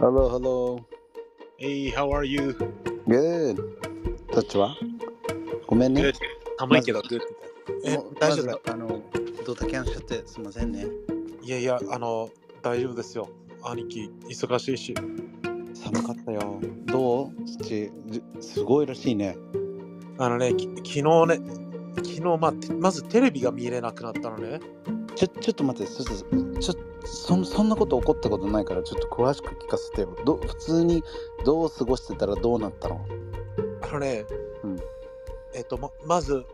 [0.00, 0.86] Hello, hello.
[1.58, 2.56] Hey, how are you?
[3.08, 3.56] Good.
[4.32, 4.76] どっちは
[5.66, 6.14] ごめんね Good.。
[6.56, 7.20] 寒いけど、good.
[7.84, 8.46] え大丈夫？
[8.46, 9.02] だあの、
[9.44, 10.86] ドタキャンしちゃってすみませんね。
[11.42, 12.30] いやいや、あの、
[12.62, 13.28] 大丈夫ですよ。
[13.64, 14.94] 兄貴、忙しいし。
[15.74, 16.60] 寒かったよ。
[16.86, 17.30] どう？
[17.44, 17.90] 土じ
[18.38, 19.36] すごいらしいね。
[20.18, 21.40] あのね、き昨日ね、
[21.96, 24.60] 昨日、まあ、てまずテレビが見れなくなったのね。
[25.16, 30.16] ちょちょっと待って、ちょっとちょそんそんなこと起こったことないから、ちょっと詳しく聞かせてよ。
[30.24, 31.02] ど普通に
[31.44, 33.04] どう過ごしてたらどうなったの？
[33.82, 34.26] あのね、
[34.64, 34.78] うん。
[35.54, 36.44] えっと、ままず、はい。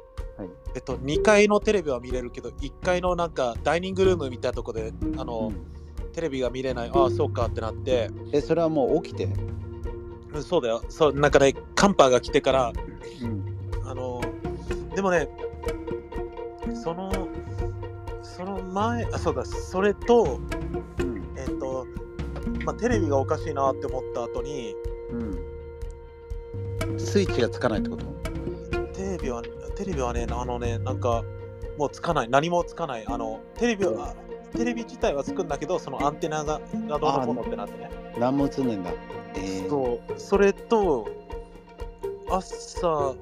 [0.74, 5.52] えっと、2階のテレビは見れるけど、1階のなんかダイニングルームみたいなとこで、あの、
[6.12, 9.24] テレビが見れない、ああ、そうかってなって、え、それはもう起きて？
[9.24, 9.28] う
[10.38, 12.72] んそうだよ、そう、なんかね、寒波が来てから、
[13.22, 13.88] うん。
[13.88, 14.20] あの
[14.94, 15.28] でもね、
[16.82, 17.10] その
[18.74, 20.40] 前、あ、そうだ、それと、
[20.98, 21.22] うん。
[21.36, 21.86] えっ、と、
[22.64, 24.74] まあ、テレビがおかしいなって思った後に、
[25.10, 26.98] うん。
[26.98, 28.04] スイッチがつかないってこと？
[28.92, 29.42] テレビは、
[29.76, 31.24] テレビはね、あのね、なんか、
[31.78, 33.06] もうつかない、何もつかない。
[33.06, 34.14] あの、テレビは、
[34.56, 37.90] テレビ自体はつくんだけど、そのアンテナががどうのこうのってなってね。
[38.18, 38.92] 何も映んないんだ。
[39.36, 41.08] えー、そう、それと、
[42.30, 43.16] 朝、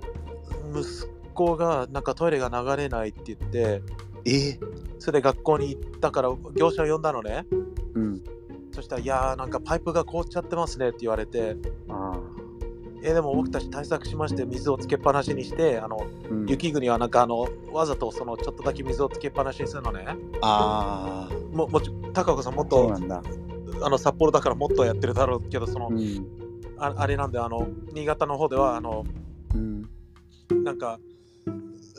[0.75, 0.85] 息
[1.33, 3.83] 子がなんかトイレが流れないって言って、
[4.25, 4.31] え？
[4.31, 4.72] ー、
[5.03, 7.45] それで学校に行ったから業者を呼んだのね。
[7.95, 8.23] うん。
[8.71, 11.57] そしたら、いやー、なんかパイプが凍っちゃってますねって言われて、
[11.89, 12.21] ああ。
[13.03, 20.07] えーでも僕たち対策しまして、水をつけっぱなしにして、あのうん、雪国はなんかあのわざとそのちょっとだけ水をつけっぱなしにするのね。
[20.41, 21.35] ああ。
[21.53, 23.23] ももち高子さん、もっとそうなんだ。
[23.83, 26.27] あの札幌だからもっとやってるだろうけど、そのうん。
[26.79, 29.05] ああれなんで、あの新潟の方では、あの
[29.53, 29.83] うん。
[30.63, 31.01] なんか、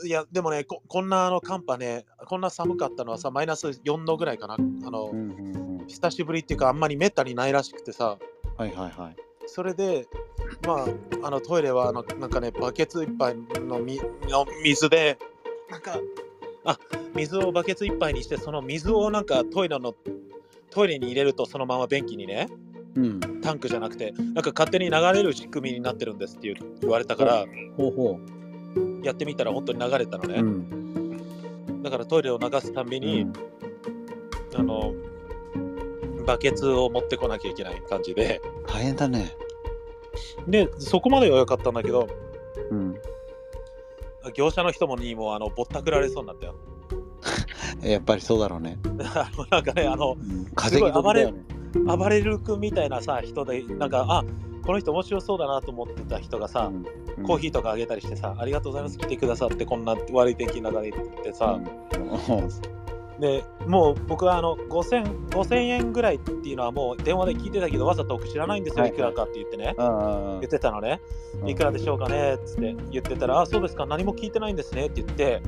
[0.04, 4.54] いや、でもね、ここんなあの寒波ね、こんな寒かったのはさ、マイナス4度ぐらいかな。
[4.54, 5.86] あのうんうんうん。
[5.86, 8.18] 久しぶりっていうか、あんまりめったにないらしくてさ、
[8.56, 9.16] はいはいはい。
[9.46, 10.06] それで、
[10.66, 10.86] ま
[11.22, 15.18] あ、あのトイレはあのなんかね、バケツ一杯のみの水で、
[15.70, 15.98] なんか、
[16.64, 16.78] あ
[17.14, 19.94] 水をバケツ一杯にして、その水をなんかトイレの
[20.70, 22.48] トイレに入れると、そのまま便器にね、
[22.96, 23.20] うん。
[23.40, 27.44] タンクじゃなくて、なんか勝手に流れる仕組みになってるんですって言う言われたから、
[27.76, 28.18] ほうほ
[29.04, 30.28] やってみたら本当に流れたのう。
[30.28, 30.40] ね。
[30.40, 31.82] ん。
[31.82, 33.32] だからトイレを流すたんびに、うん
[34.56, 34.94] あの、
[36.26, 39.32] バケツを持ってこなきゃいけない感じで、大変だね。
[40.46, 42.08] で、そこまでは良かったんだけど、
[42.70, 42.94] うん。
[44.34, 46.54] 業者の人もにもあのぼったくられそうになったよ。
[47.82, 48.78] やっぱりそうだろうね。
[49.14, 50.16] あのなんかね、あの、
[50.54, 51.44] 稼ぎ時だよね。
[51.74, 54.24] 暴れる君みたいなさ、人で、なんか、あ
[54.64, 56.84] この人面白そうだなと思ってた人がさ、うん
[57.22, 61.60] コーヒーとかあげたりしてさ、ありがとうございます、来てくださって、こんな悪い天気の中でってさ、
[63.20, 69.74] で、もう僕はあの5000 5000円ぐらいっていうのはもう電話で聞いてたけど、わざと僕知らないんですよ、はいいくらかって言ってね。
[69.78, 71.00] あ言ってたのね、
[71.46, 75.42] いくらでしょうかねっつって言ってたら、あ、そうですか、何も聞いてないんですねって言って、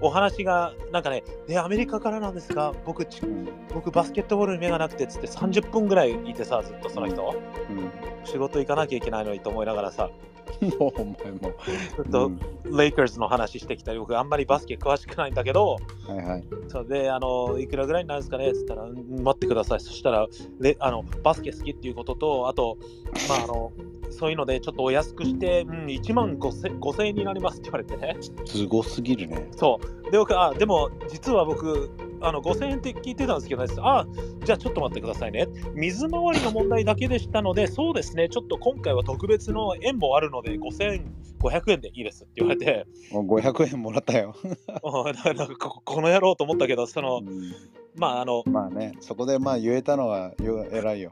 [0.00, 2.72] お話がなんかね、え、アメリカからなんですか？
[2.86, 3.20] 僕ち、
[3.74, 7.34] 僕バスケットボールに目がなくてっつって30分ぐらいいてさ、ずっとその人、
[8.24, 10.10] 仕事行かなきゃいけないのにと思いながらさ、
[10.78, 11.52] もうお前も。
[11.96, 12.40] ずっとうん
[12.76, 15.76] レイカーズの話してきたり、僕あんまりバスケ詳しくないんだけど、
[16.06, 16.44] はいはい。
[16.68, 18.50] それで、あの、いくらぐらいになるんですかね？
[18.50, 19.80] っつったら、うん待ってください。
[19.80, 20.26] そしたら、
[20.60, 22.78] レあのバスケ好きっていうことと、あと、
[23.28, 23.72] まあ、あの、
[24.12, 28.16] そういうので、ちょっとお安くして、うん、1万5000 5000円になりますって言われてね。
[28.44, 29.48] すごすぎるね。
[29.56, 30.10] そう。
[30.10, 31.90] で、僕、あ、でも、実は僕、
[32.22, 34.06] あの5000円って聞いてたんですけどね、あ、
[34.44, 35.48] じゃあちょっと待ってくださいね。
[35.74, 44.34] 水回りの問題だけでしたので、そうですね、ちょっと今回は特別の円もあるので、5500円でいいですって言われて、もう500円もらったよ。
[44.84, 47.54] あなんかここの野郎と思ったけど、その、うん
[47.96, 51.10] まあ、あの、まあね、そこでまあ言えたのはよ偉いよ。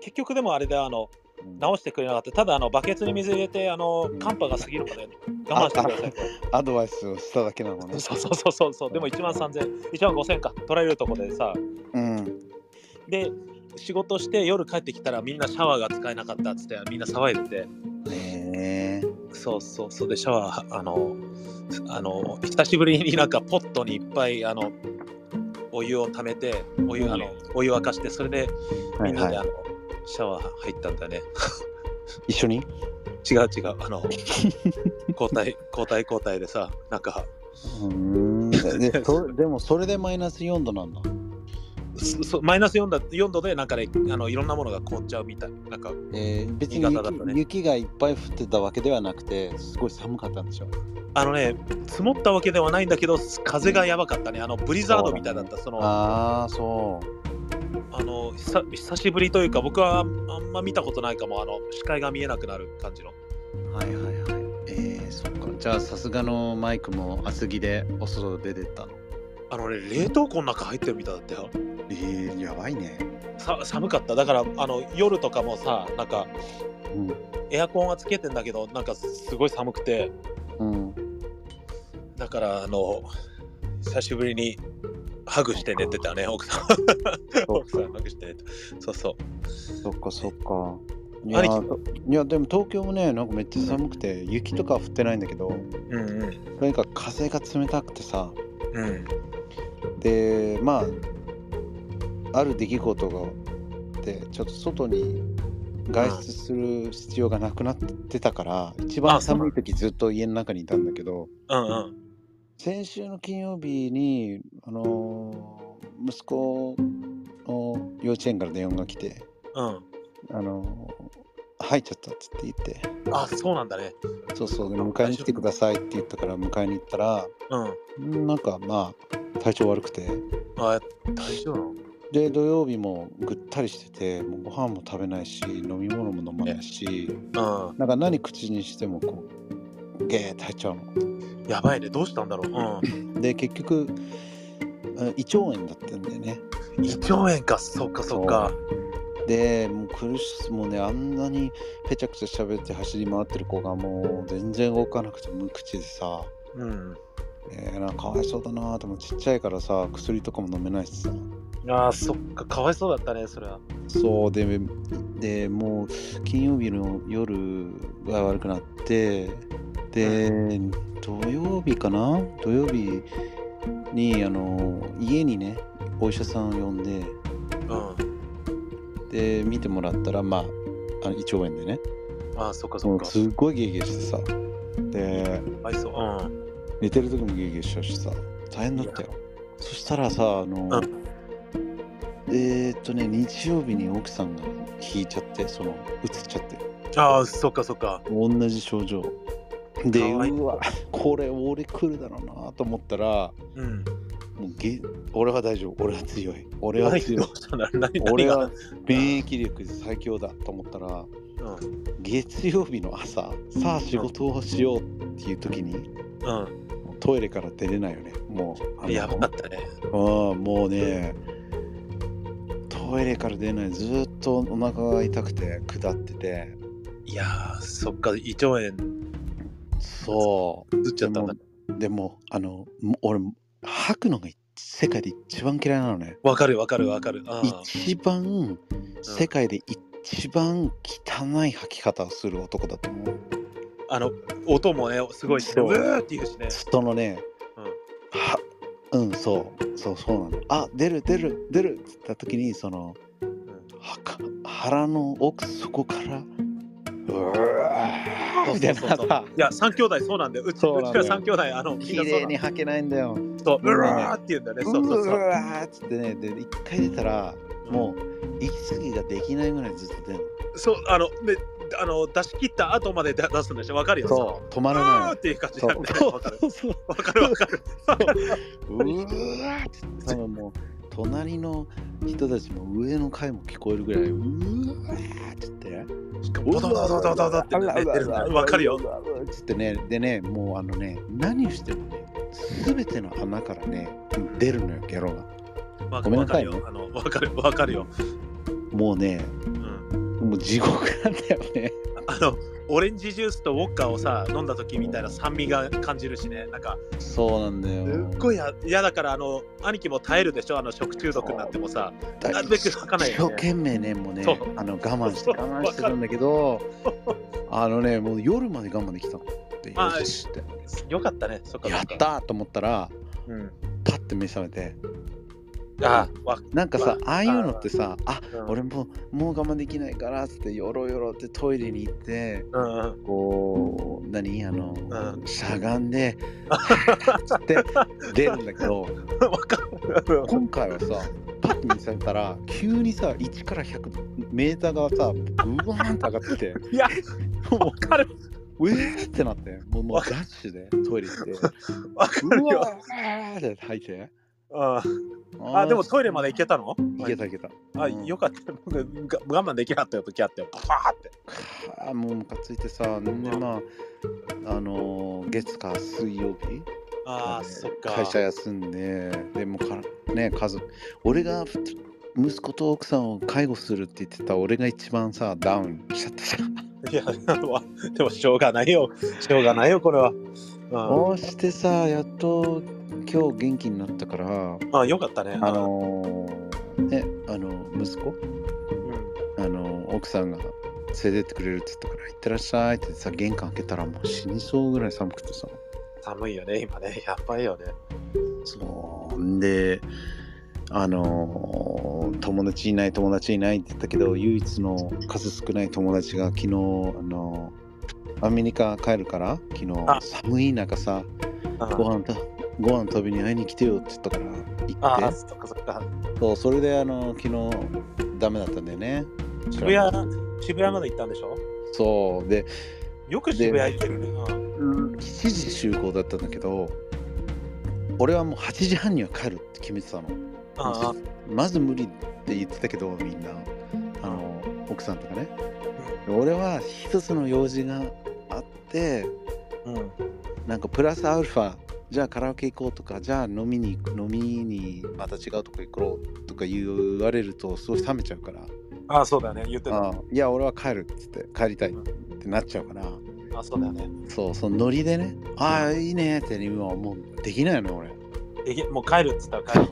[0.00, 1.23] 結局でもあれで、あの、うん
[1.58, 2.32] 直してくれなかった。
[2.32, 5.08] ただ、あの、バケツに水入れて、あの、寒波が過ぎるまで
[5.48, 6.56] 我慢してくださいと。
[6.56, 7.98] アドバイスをしただけなのね。
[7.98, 8.92] そうそうそうそうそう。
[8.92, 10.52] でも1万3000、1万5000か。
[10.66, 11.52] 取られるとこでさ。
[11.92, 12.24] うん。
[13.08, 13.30] で、
[13.76, 17.56] 仕事して夜帰ってきたらみんなシャワーが使えなかったっつってみんな騒いでて。
[17.56, 17.64] へ
[18.10, 19.02] え。
[19.32, 20.08] そうそうそう。
[20.08, 21.16] で、シャワー、あの、
[21.88, 24.72] あの、久しぶりになんかポットにいっぱい、あの、
[25.72, 28.48] お湯を溜めて、お湯、あの、お湯沸かして、それで
[29.00, 29.50] みんなで、あの、
[30.06, 31.22] シャワー入ったんだね。
[32.28, 32.56] 一緒に？
[33.30, 37.24] 違う違う、あの、交代、交代交代でさ、なんか、
[37.82, 38.50] うーん。
[38.50, 41.00] でそでもそれでマイナス4度なんだ。
[41.96, 45.50] そそマイナス4度 ,4 度でなんかねあのいろんなものが凍っちゃうみたい。
[45.70, 47.32] なんかえー、別に新雪,、ね。
[47.36, 50.66] 雪がいっぱい降ってたわけではなくて、すごい寒かったんでしょ？
[51.14, 54.40] あのね積もったわけではないんだけど風がやばかったね。
[54.40, 55.78] あのブリザードみたいだったその。
[55.80, 57.13] ああ、そう。
[57.96, 63.12] あの久久しぶりというか僕はあんま見たことないかもあの視界が見えなくなる感じの
[63.72, 64.44] はいはいはい。
[64.66, 65.46] えー、そっか。
[65.58, 68.92] じゃあさすがのマイクも厚着でお外出てったの？
[69.50, 71.50] あのね冷凍庫の中入ってるみたいだったよ
[71.88, 72.98] えー、やばいね。
[73.38, 76.26] さ寒かっただからあの夜とかもさなんか
[76.94, 77.14] うん。
[77.50, 80.10] エアコンはつけてんだけどなんかすごい寒くて
[80.58, 80.94] うん。
[82.16, 83.02] だからあの
[83.82, 84.58] 久しぶりに
[85.26, 86.62] ハグして寝てたね奥さん。
[87.48, 88.44] 奥さんハグして寝て
[88.80, 89.48] そうそう。
[89.48, 90.76] そっかそっか。
[91.26, 91.48] いやい
[92.12, 96.58] やでも東京もねなんかめっちゃ寒くて雪とかは降ってないんだけどうんうん。
[96.58, 98.30] とにかく風が冷たくてさ。
[98.72, 99.04] うん。
[100.00, 100.84] でま
[102.32, 105.22] あある出来事があってちょっと外に
[105.90, 109.38] 外出する必要がなくなってたから一番あそう。
[109.38, 112.03] 寒い時ずっと家の中にいたんだけどうんうん
[112.56, 115.64] 先週の金曜日にあのー
[116.06, 116.76] 息子
[117.46, 119.22] の幼稚園から電話が来て
[119.54, 119.80] うん。
[120.36, 121.04] あのー
[121.66, 122.80] 入っちゃったっつって言って。
[123.10, 123.94] あそうなんだね。
[124.34, 127.26] そうそうで迎えに来てくださいって言ったから迎えに行ったら
[127.98, 128.24] うん。
[128.24, 128.92] んなんかま
[129.36, 130.06] あ体調悪くて。
[130.58, 130.78] あ
[131.14, 131.74] 大丈夫なの？
[132.12, 137.78] で土曜日もぐったりしててもうご飯も食べないし飲み物も飲まないしうん。
[137.78, 139.54] なんか何口にしてもこう
[140.00, 140.82] ゲーって入っちゃうの。
[141.48, 141.90] やばいね。
[141.90, 142.80] どうしたんだろう。
[142.82, 143.20] うん。
[143.20, 143.86] で結局
[144.98, 146.40] あ胃腸炎だったんだよね。
[146.82, 147.58] 胃腸炎か。
[147.58, 148.52] そっかそっか。
[149.26, 151.50] でもう苦しもうねあんなに
[151.88, 156.22] ぺちゃくちゃ喋って走り回ってる子がもう全然動かなくて無口でさ、
[156.56, 156.94] うん。
[157.50, 161.10] えー、なんかかわいそうだなと思ってちっちゃいからさ薬とかも飲めないしさ
[161.66, 163.58] あーそっかかわいそうだったねそれは。
[163.88, 164.60] そうで
[165.18, 165.88] でもう
[166.24, 167.70] 金曜日の夜
[168.06, 169.30] が悪くなって
[169.92, 170.60] で
[171.00, 172.20] 土曜日かな？
[172.42, 173.02] 土曜日
[173.92, 175.56] にあの家にね
[176.00, 177.06] お医者さんを呼んで
[177.68, 177.74] う
[179.06, 179.08] ん。
[179.10, 180.40] で見てもらったらまあ
[181.04, 181.78] あの胃腸炎でね。
[182.36, 183.04] あーそっかそっか。
[183.06, 184.18] すっごいゲーゲーしてさ。
[184.90, 185.92] でかわいそう。
[186.26, 186.44] うん。
[186.80, 188.10] 寝てる時もゲーゲーしちゃうしさ。
[188.50, 189.08] 大変だったよ。
[189.56, 191.03] そしたらさあの、うん
[192.36, 194.42] えーっとね日曜日に奥さんが
[194.80, 195.70] 引いちゃってその
[196.02, 196.58] 移っちゃって。
[196.98, 198.02] ああそっかそっか。
[198.10, 199.04] 同じ症状。
[199.84, 200.58] でうわ
[200.90, 203.84] これ俺来るだろうなと思ったらうん。
[204.36, 204.80] もうげ
[205.12, 205.84] 俺は大丈夫。
[205.84, 206.46] 俺は強い。
[206.60, 207.26] 俺は何強い。
[208.10, 208.50] 俺は
[208.88, 211.84] 免疫力最強だと思ったらうん。
[212.00, 214.82] 月曜日の朝さあ仕事をしようっ
[215.22, 215.74] ていう時に
[216.24, 216.42] も
[216.94, 218.12] うトイレから出れないよね。
[218.28, 219.58] もうやばかったね。
[219.92, 221.14] うんもうね
[222.90, 226.48] トイレから出れないずーっとお腹が痛くて下ってて
[227.06, 228.72] いやーそっか胃腸炎。
[229.78, 230.76] そう。
[230.76, 231.34] 移っちゃったんだ。
[231.78, 233.20] でもあのも俺
[233.62, 236.16] 吐くのが世界で一番嫌いなのね。
[236.22, 237.24] わかるわかるわかる。
[237.62, 238.58] 一番
[239.02, 239.60] 世界で
[240.02, 243.20] 一番汚い吐き方をする男だと思う。
[243.90, 244.10] あの
[244.46, 245.68] 音もねすごいしねそう。
[245.68, 246.46] うーって言うしね。
[246.50, 247.18] そのね
[247.56, 247.64] うん。
[247.64, 248.38] は
[248.98, 249.78] うんそう。
[249.78, 250.42] そうそうなの。
[250.48, 251.78] あ出る出る出る。
[251.80, 252.94] っつった時にその
[253.80, 256.22] はか腹の奥底から
[257.08, 259.24] うわーみたいなさ。
[259.36, 260.44] いや三兄弟そうなんだよ。
[260.46, 263.16] うちそうちら三兄弟あの綺麗に吐けないんだよ。
[263.44, 264.64] そううわーって言うんだよね。
[264.64, 265.14] そうそうそう。
[265.14, 266.14] わーっつってね。
[266.14, 267.34] で一回出たら
[267.70, 271.36] もう息継ぎができないぐらいずっと出るそうあので
[271.80, 273.74] あの出し切った後まで出出すんでしょ？
[273.76, 274.08] わかるよ。
[274.08, 274.52] そう。
[274.52, 275.14] 止まうらない。
[275.14, 276.38] っていう感じわかるわかる。
[276.86, 280.14] わかるうわーって。
[280.14, 280.52] もう
[280.90, 281.66] 隣の
[282.06, 284.02] 人たちも上の階も聞こえるぐらい。
[284.04, 284.18] う
[284.88, 285.94] わーって言って
[286.32, 287.66] ドドドドドドドってる
[288.34, 288.78] わかるよ。
[289.30, 289.76] つってね。
[289.88, 292.06] でねもうあのね何をしてもね
[292.64, 293.88] 全ての穴からね
[294.38, 295.24] 出るのよゲロが。
[295.90, 296.50] わごめんなさいね。
[296.50, 297.86] わかるわかるわかるよ。
[298.72, 299.53] もうねうん
[300.24, 301.72] もう地獄なんだよね。
[302.06, 302.36] あの
[302.68, 306.46] オレンジジュースとウォッカをさ飲んだ時みたいな酸味が感じるしね。
[306.46, 310.58] なんかそうなんだすよっごいや嫌だからあの兄貴も耐えるでしょ？
[310.58, 311.92] あの食中毒になってもさ。
[312.22, 313.34] なるべく吐かない一よね。
[313.36, 314.24] 生懸命ねもうね
[314.56, 316.60] あの我慢して我慢してるんだけど
[317.50, 319.24] あのねもう夜まで我慢できたの。
[319.24, 320.42] ってあよしって。
[320.88, 321.40] よかったね。
[321.44, 322.88] そっかそやっかたと思ったら
[323.28, 323.50] うん。
[323.84, 324.74] パッて目覚めて
[325.82, 328.46] あわなんかさまあああいうのってさあうん。
[328.50, 333.04] 俺もうもう我慢できないからっつってよろよろってトイレに行ってうんうん。
[333.04, 334.44] こう何？
[334.44, 334.72] あの、
[335.22, 336.16] うしゃがんで
[337.26, 337.64] つって
[338.14, 338.86] 出るんだけど
[340.28, 340.86] 今回はさ
[341.42, 346.88] パッて見されたら急にさ1から100メーターがさブワーンって上がってきていや
[347.50, 348.08] もわかる。
[348.60, 354.10] うえーってなってもうもうダッシュでトイレ行ってうわーって吐いて
[354.52, 354.82] あ
[355.40, 356.74] あ、でもトイレまで行けたの？
[356.98, 357.48] 行けた行けた。
[357.76, 358.52] あ、うんよかった。
[359.26, 361.10] 我慢できなかったよ時あって、パーって。
[361.78, 363.60] あーもうムカついてさ、でま
[364.46, 366.62] あ、あのー月か水曜日？
[367.06, 367.92] ああ、ねそっか。
[367.92, 369.80] 会社休んで、でもか
[370.14, 370.66] ね、家族、
[371.02, 371.44] 俺が
[372.16, 376.36] 息子と奥さんを介護するって言ってた俺が一番さ、ダウンしちゃってさ、
[376.90, 377.02] いや、
[377.94, 378.90] でもしょうがないよ。
[379.20, 380.12] しょうがないよ、これは。
[380.82, 382.62] うんこうしてさ、やっと
[383.10, 385.38] 今日元気になったから、あよかったね。
[385.40, 387.48] あのーね、あの、
[387.80, 395.46] 息子、うんあの、奥さんが連れてってくれるって言ったから、行ってらっしゃいってさ、玄関開けたらもう死にそうぐらい寒くてさ、
[396.02, 397.02] 寒いよね、今ね。
[397.06, 397.66] やばいよね。
[398.44, 399.18] そう。
[399.18, 399.80] んで、
[400.70, 407.63] あのー友達いない友達いないって言ったけど唯一の数少ない友達が昨日、あのー
[408.20, 409.72] アメリカ帰るから昨日。
[409.86, 410.00] あ。
[410.00, 411.02] 寒い中さ
[411.60, 412.14] うんご飯た
[412.60, 415.16] ご飯食べに会いに来てよって言ったから行って。
[415.16, 415.82] そっかそっか。
[416.18, 417.50] そうそれであの昨日
[418.18, 419.04] ダメだったんだよね。
[419.50, 421.36] 渋谷、渋谷まで行ったんでしょ？
[421.72, 422.28] そう。
[422.28, 422.44] で
[423.08, 424.08] よく渋谷行ってるね。
[424.58, 426.70] うん7時集合だったんだけど
[427.98, 430.08] 俺はもう8時半には帰るって決めてたの。
[430.56, 430.94] ああ
[431.28, 431.88] まず無理っ
[432.24, 433.30] て言ってたけどみんな。
[434.02, 435.28] あの奥さんとかね。
[436.08, 437.82] 俺は一つの用事が
[438.36, 439.06] あって
[439.66, 439.90] うん。
[440.46, 441.56] なんかプラスアルファ
[441.90, 448.40] じゃあカラオケ行こうとかじゃあ飲みに行く飲みにまた違うとこ行こうとか言われるとすごい冷めちゃうから
[448.88, 449.44] ああ、そうだよね。
[449.48, 449.90] 言ってた。
[449.90, 451.74] あいや俺は帰るっつって帰りたいっ
[452.18, 452.82] てなっちゃうから
[453.36, 453.88] あそうだよね。
[454.08, 459.66] そうそのノリでねああいいねって今はもうできないのよ俺できもう帰るっつったら帰る。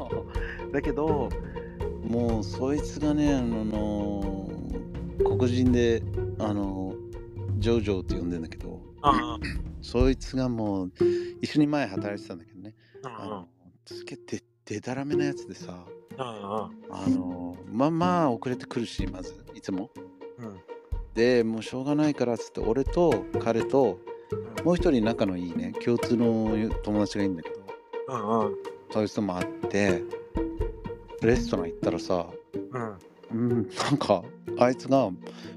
[0.72, 1.28] だけど
[2.08, 4.48] もうそいつがねあの
[5.18, 6.02] 黒人で
[6.38, 6.81] あの
[7.62, 9.38] ジョジョって呼んでんだけどあ
[9.82, 10.92] そいつがもう
[11.40, 12.74] 一緒に前働いてたんだけどね。
[13.04, 13.48] あ、あの
[13.84, 15.84] つけてでたらめなやつでさ
[16.18, 16.70] あ
[17.08, 19.90] のまあまあ遅れてくるしまずいつも。
[20.38, 20.60] うん。
[21.14, 24.00] でもうしょうがないからっつって俺と彼と
[24.64, 26.50] もう一人仲のいいね共通の
[26.82, 27.56] 友達がいいんだけど
[28.08, 28.56] うんうん。
[28.90, 30.02] そいつとも会って
[31.22, 32.26] レストラン行ったらさ
[32.72, 32.98] うん
[33.32, 34.22] うん、なんか
[34.58, 35.10] あいつが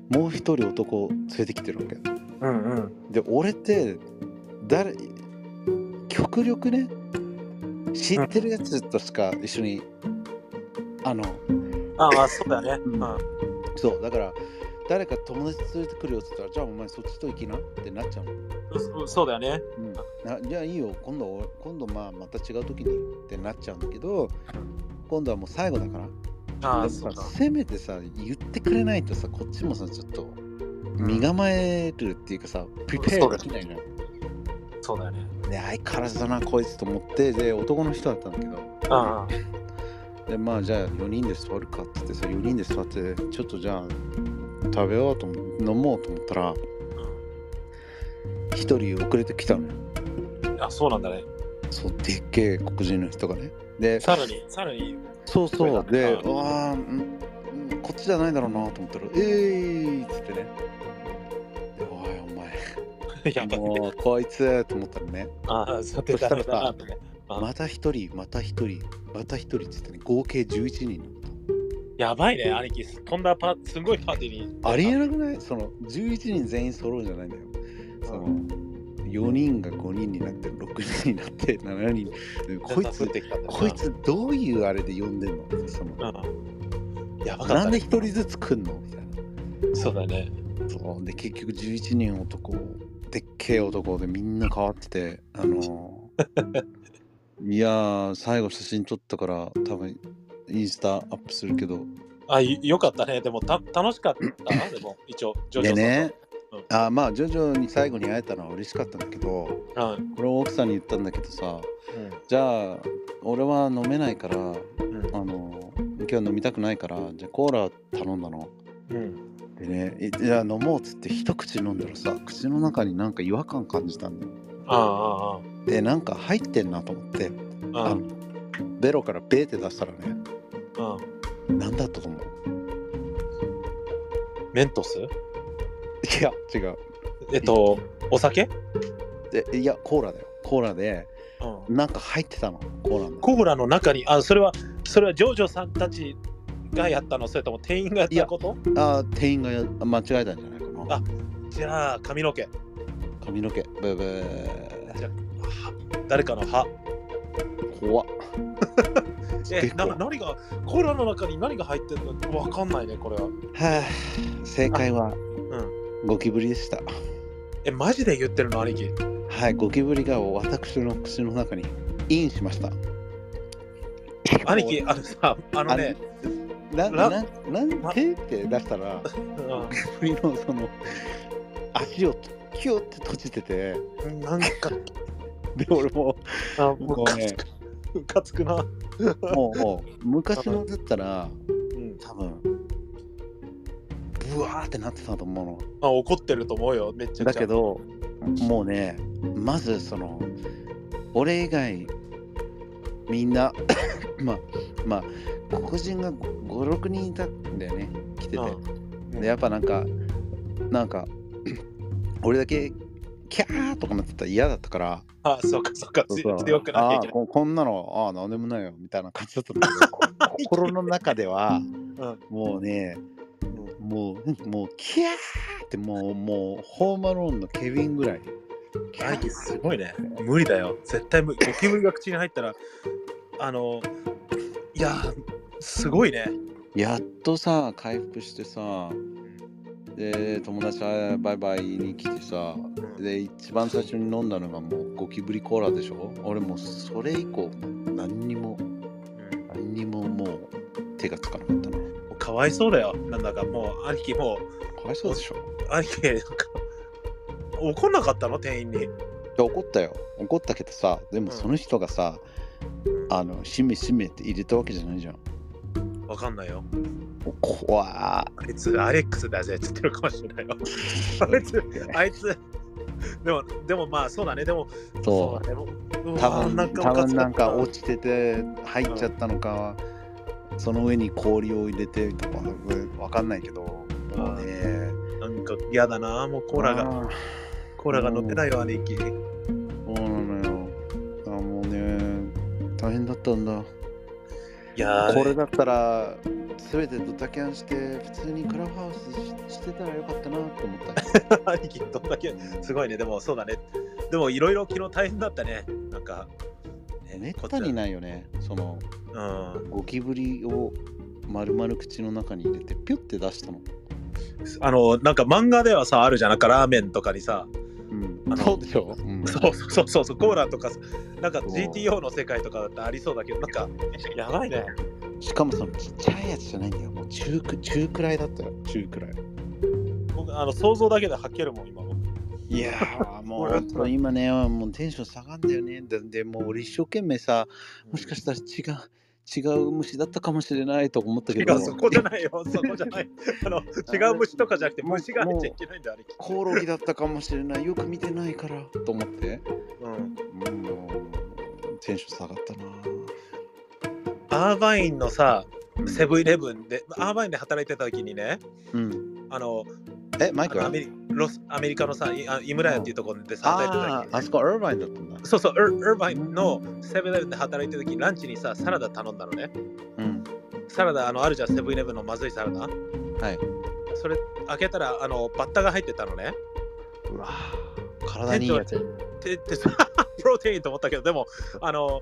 [0.09, 1.95] もう一人男を連れてきてるわけ。
[2.41, 3.97] うんうんで俺って
[4.67, 4.95] 誰
[6.09, 6.87] 極力ね
[7.93, 9.81] 知ってるやつとしか一緒に
[11.03, 11.23] あの
[11.97, 12.83] ああそうだよね。
[12.85, 13.01] うん。
[13.77, 14.33] そうだから
[14.87, 19.61] 誰か友達連れてくるよって言ったらじゃあお前そっちと行きなってなっちゃうの、そそうだよね。
[19.77, 22.91] うん、なじゃあいいよ今度今度まあまた違う時に
[23.25, 24.29] ってなっちゃうんだけど
[25.07, 26.07] 今度はもう最後だから
[26.61, 27.15] ああだそうだ。
[27.15, 30.27] からせめてさ言ってくれないとさこっちもさちょっと
[30.97, 33.79] 身構えるっていうかさ、プリペアできないのよ。
[34.81, 35.27] そうだよね。
[35.49, 38.55] で相変わらずだなこいつと思ってで男の人だったんだけど
[38.89, 39.27] あ
[40.27, 43.83] でまあじゃあ4人で座るかって言ってさ4人で座ってちょっとじゃあ
[44.73, 46.53] 食べようと思飲もうと思ったらあ、
[48.51, 49.73] 1人遅れてきたのよ。
[50.43, 50.63] うん。
[50.63, 51.23] あそうなんだね。
[51.69, 53.51] そうでっけえ黒人の人がね。
[53.79, 54.95] でさらにさらに。
[55.25, 56.79] そうそうでううわーん
[57.71, 59.21] うんこっちじゃないだろうなと思ったら「えー
[60.01, 60.45] い!」っつってね
[61.79, 63.79] で「おいお前 やばいね。
[63.79, 66.97] もうこいつと思ったらねああそうでだねだなってね。
[67.27, 68.81] あまた一人また一人
[69.13, 71.01] また一人って言ってね合計11人
[71.97, 72.85] やばいね兄貴。
[73.03, 74.59] とんだパすごいパーティーに。
[74.63, 75.41] ありえなくない？
[75.41, 77.41] その11人全員揃うじゃないんだよ
[78.03, 78.27] その
[79.19, 82.11] 4人が5人になって6人になって7人
[82.59, 83.07] こいつ
[83.47, 85.43] こいつどういうあれで呼んでんの？
[85.67, 87.25] そのうん。
[87.25, 87.59] やばかったね。
[87.61, 88.73] なんで一人ずつ来んの？
[88.79, 90.31] みたいなそうだね。
[90.67, 92.53] そうで結局11人男
[93.11, 96.65] でっけえ男でみんな変わっててあのー
[97.43, 99.99] いやー最後写真撮ったから多分
[100.49, 101.85] インスタアップするけど
[102.27, 103.21] あよよかったね。
[103.21, 104.69] でもた楽しかったな。
[104.69, 106.24] でも一応ジョでねうん
[106.69, 111.61] あまあ徐々に最後に会えたのは嬉しかったんだけどうんこれを奥さんに言ったんだけどさうん。
[112.27, 112.77] じゃあ
[113.21, 114.55] 俺は飲めないからうん。
[115.13, 115.73] あの
[116.09, 118.47] 今日飲みたくないからじゃあコーラ頼んだの。
[118.89, 119.35] うん。
[119.55, 124.31] でねいじゃあ飲もうっつって一口飲んだらさ口の中になんか違和感感じたんだよ。
[124.67, 127.31] あでなんか入ってんなと思って
[127.73, 127.97] ああ
[128.79, 129.97] ベロからベーって出したらね
[130.77, 130.97] あ
[131.49, 131.57] うん。
[131.59, 132.21] 何だったと思う？
[134.53, 134.97] メントス？
[136.05, 136.77] いや違う。
[137.33, 137.79] えっと
[138.11, 138.47] お酒？
[139.31, 140.25] でいやコーラだよ。
[140.43, 141.07] コーラで
[141.67, 141.75] うん。
[141.75, 142.59] なんか入ってたの。
[142.83, 143.17] コーラの。
[143.17, 144.51] コーラの中にあそれは
[144.85, 146.15] それはジョージョさんたち
[146.73, 147.27] がやったの？
[147.27, 148.55] それとも店員がやったこと？
[148.77, 150.59] あ店員がや間違えたんじゃない？
[150.59, 151.01] かなあ
[151.49, 152.47] じゃあ髪の毛。
[153.25, 153.63] 髪の毛。
[153.81, 154.97] ブーブー。
[154.97, 155.09] じゃ
[156.07, 156.65] 誰かの歯。
[157.79, 158.05] 怖っ。
[159.51, 159.87] え結構。
[159.87, 162.37] な何がコーラの中に何が入ってるの？
[162.37, 163.23] わかんないねこれは。
[163.23, 163.29] は
[163.81, 166.79] あ、正解は、うんゴキブリでした。
[167.63, 168.91] えマジで言ってるの兄貴？
[169.27, 171.65] はい、ゴキブリが私の口の中に
[172.09, 172.71] インしました。
[174.45, 175.95] 兄貴あのさあのね
[176.71, 178.11] な、ラな、なんて？
[178.13, 180.69] って出したら、 ゴキブリのその
[181.73, 182.13] 足を
[182.53, 184.45] キュッて閉じてて、うんなんか。
[185.57, 186.15] で、俺も
[186.59, 187.45] あもごめんうかつく
[187.95, 188.55] ムカつくな、
[189.31, 192.54] う、もう、もう昔のだったら、うん、多分、
[194.35, 195.57] ブワーってなってたと思うの。
[195.81, 196.93] あ怒ってると思うよ。
[196.95, 197.79] めっちゃだけど、
[198.41, 198.97] もうね、
[199.35, 200.21] まずその、
[201.13, 201.87] 俺以外、
[203.09, 203.53] みんな、
[204.21, 204.39] まあ、
[204.85, 205.03] まあ、
[205.49, 207.89] 黒人が5、6人いたんだよね、
[208.19, 208.37] 来てて。
[208.37, 209.21] うん。
[209.21, 209.85] で、やっぱなんか、
[210.69, 211.07] なんか、
[212.21, 212.73] 俺だけ、
[213.29, 216.05] キャーとかなってたら嫌だったから、あそうかそうか。
[216.07, 216.43] そうそう。
[216.43, 220.01] 強くなきゃいけないここんなの、ああ、なんでもないよ、みたいな感じだったんだけど、 こ
[220.43, 221.61] 心の中では、
[222.29, 222.97] もうね、
[223.85, 228.21] もう、もう、キャーって、もう、もう、ホームアローンのケビンぐらい。
[228.99, 229.93] 兄貴すごいね。
[230.25, 230.77] 無理だよ。
[230.83, 231.45] 絶対無理。
[231.45, 232.53] ゴキブリが口に入ったら
[233.39, 233.81] あの
[234.73, 234.95] いや
[235.59, 236.29] すごいね。
[236.75, 238.89] やっとさ、回復してさ、
[239.95, 242.55] で、友達はバイバイに来てさ、
[242.97, 246.11] で、一番最初に飲んだのがもうゴキブリコーラでしょ。
[246.23, 247.49] 俺もうそれ以降、
[247.95, 248.81] 何にも、うん。
[249.47, 250.39] 何にももう
[250.97, 251.64] 手がつかなかった
[252.35, 252.93] わいそうだよ。
[253.09, 254.37] なんだかもう兄貴も
[254.81, 255.35] かわいそうでしょ。
[255.35, 255.39] う
[255.73, 256.25] 兄貴なんか
[257.59, 258.37] 怒んなかったの？
[258.39, 258.87] 店員に。
[259.37, 259.95] 怒ったよ。
[260.17, 262.19] 怒ったけどさ、でもその人がさ、
[263.09, 265.15] あの、しめしめって入れたわけじゃないじゃん。
[266.07, 266.63] わかんないよ。
[267.41, 270.55] 怖あいつアレックスだぜって言ってるかもしれないよ。
[271.19, 272.37] あいつーあいつ
[273.23, 274.45] でもでもまあそうだね。
[274.45, 274.67] でも
[275.03, 275.43] そう。
[275.43, 275.55] だね。
[275.55, 275.65] も
[276.13, 279.75] う多分なんか多分なんか落ちてて入っちゃったのか、
[280.57, 282.39] その上に氷を入れてとか
[282.97, 284.91] わかんないけどもうね。
[285.19, 286.83] なんか嫌だなもうコーラが。
[286.83, 287.09] あ
[287.77, 288.97] コーラが乗ってないよ兄貴ー
[289.85, 290.69] そうなのよ。
[291.27, 291.99] あもうね
[292.77, 293.63] 大変だったんだ。
[294.75, 295.13] いやー。
[295.13, 296.15] これだったら
[296.71, 299.11] 全てドタキャンして普通にクラブハウス
[299.49, 300.79] ししてたらよかったなと思っ
[301.45, 301.51] た。
[301.51, 302.97] 兄貴どんだけすごいね。
[302.97, 303.59] でもそうだね。
[304.09, 305.65] でもいろいろ昨日大変だったね。
[305.91, 306.47] なんかね
[307.19, 308.25] めったにこないよね。
[308.39, 308.77] その
[309.13, 309.69] うん。
[309.69, 310.73] ゴキブリを
[311.27, 313.59] 丸々口の中に入れてピュッて出したの
[314.61, 316.29] あのなんか漫画ではさあるじゃん。
[316.29, 317.47] なんかラーメンとかにさ。
[317.89, 318.21] うん。
[318.27, 319.25] あのそうでしょ、うん。
[319.25, 320.79] そうそうそうそうコーラとかさ。
[321.21, 323.67] なんか GTO の世界とかだってありそうだけどなんか
[324.15, 324.65] やばいね。
[325.19, 326.91] しかもそのちっちゃいやつじゃないんだよ。
[326.91, 328.51] もう中く中くらいだったよ。
[328.65, 329.11] 中くらい。
[330.15, 331.81] 僕あの想像だけで吐けるもん今。
[331.81, 331.84] も
[332.47, 335.81] いやーもう 今ね、もうテンション下がんだよね。
[335.81, 337.47] ででもう俺一生懸命さ、
[337.91, 338.41] もしかしたら違
[338.77, 338.89] う、
[339.35, 342.43] 違う虫だったかもしれないと思ったけど、違うそこじゃないよ。
[342.45, 343.09] そこじゃない。
[343.45, 346.05] あの違う虫とかじゃなくて虫が入っちゃいけないんだあれ。
[346.17, 347.65] コオロギだったかもしれない。
[347.65, 349.41] よく見てないからと思って、
[349.81, 350.61] うん。
[350.61, 352.65] もうテンション下がったな。
[354.29, 355.45] アーバインのさ
[355.87, 358.39] セブンイレブンでアーバインで働いてた時にね
[358.73, 359.27] うん。
[359.29, 359.63] あの
[360.19, 365.19] え、マイクアメリロスアメリカのさいあ井村屋っていうところでさ働いてたあーあそこアーバインだったんだ。
[365.23, 369.51] そうそうウーバインのセブンイレブンで働いてた時にランチにさサラダ頼んだのね
[369.97, 370.23] うん。
[370.67, 372.69] サラダあのあるじゃんセブンイレブンのまずいサラダはい。
[373.95, 376.33] それ開けたらあのバッタが入ってたのね
[377.11, 377.29] うわ
[378.05, 378.71] 体にいいやつ。
[379.23, 379.41] でで
[380.21, 381.27] プロテインと思ったけどでも
[381.61, 382.01] あの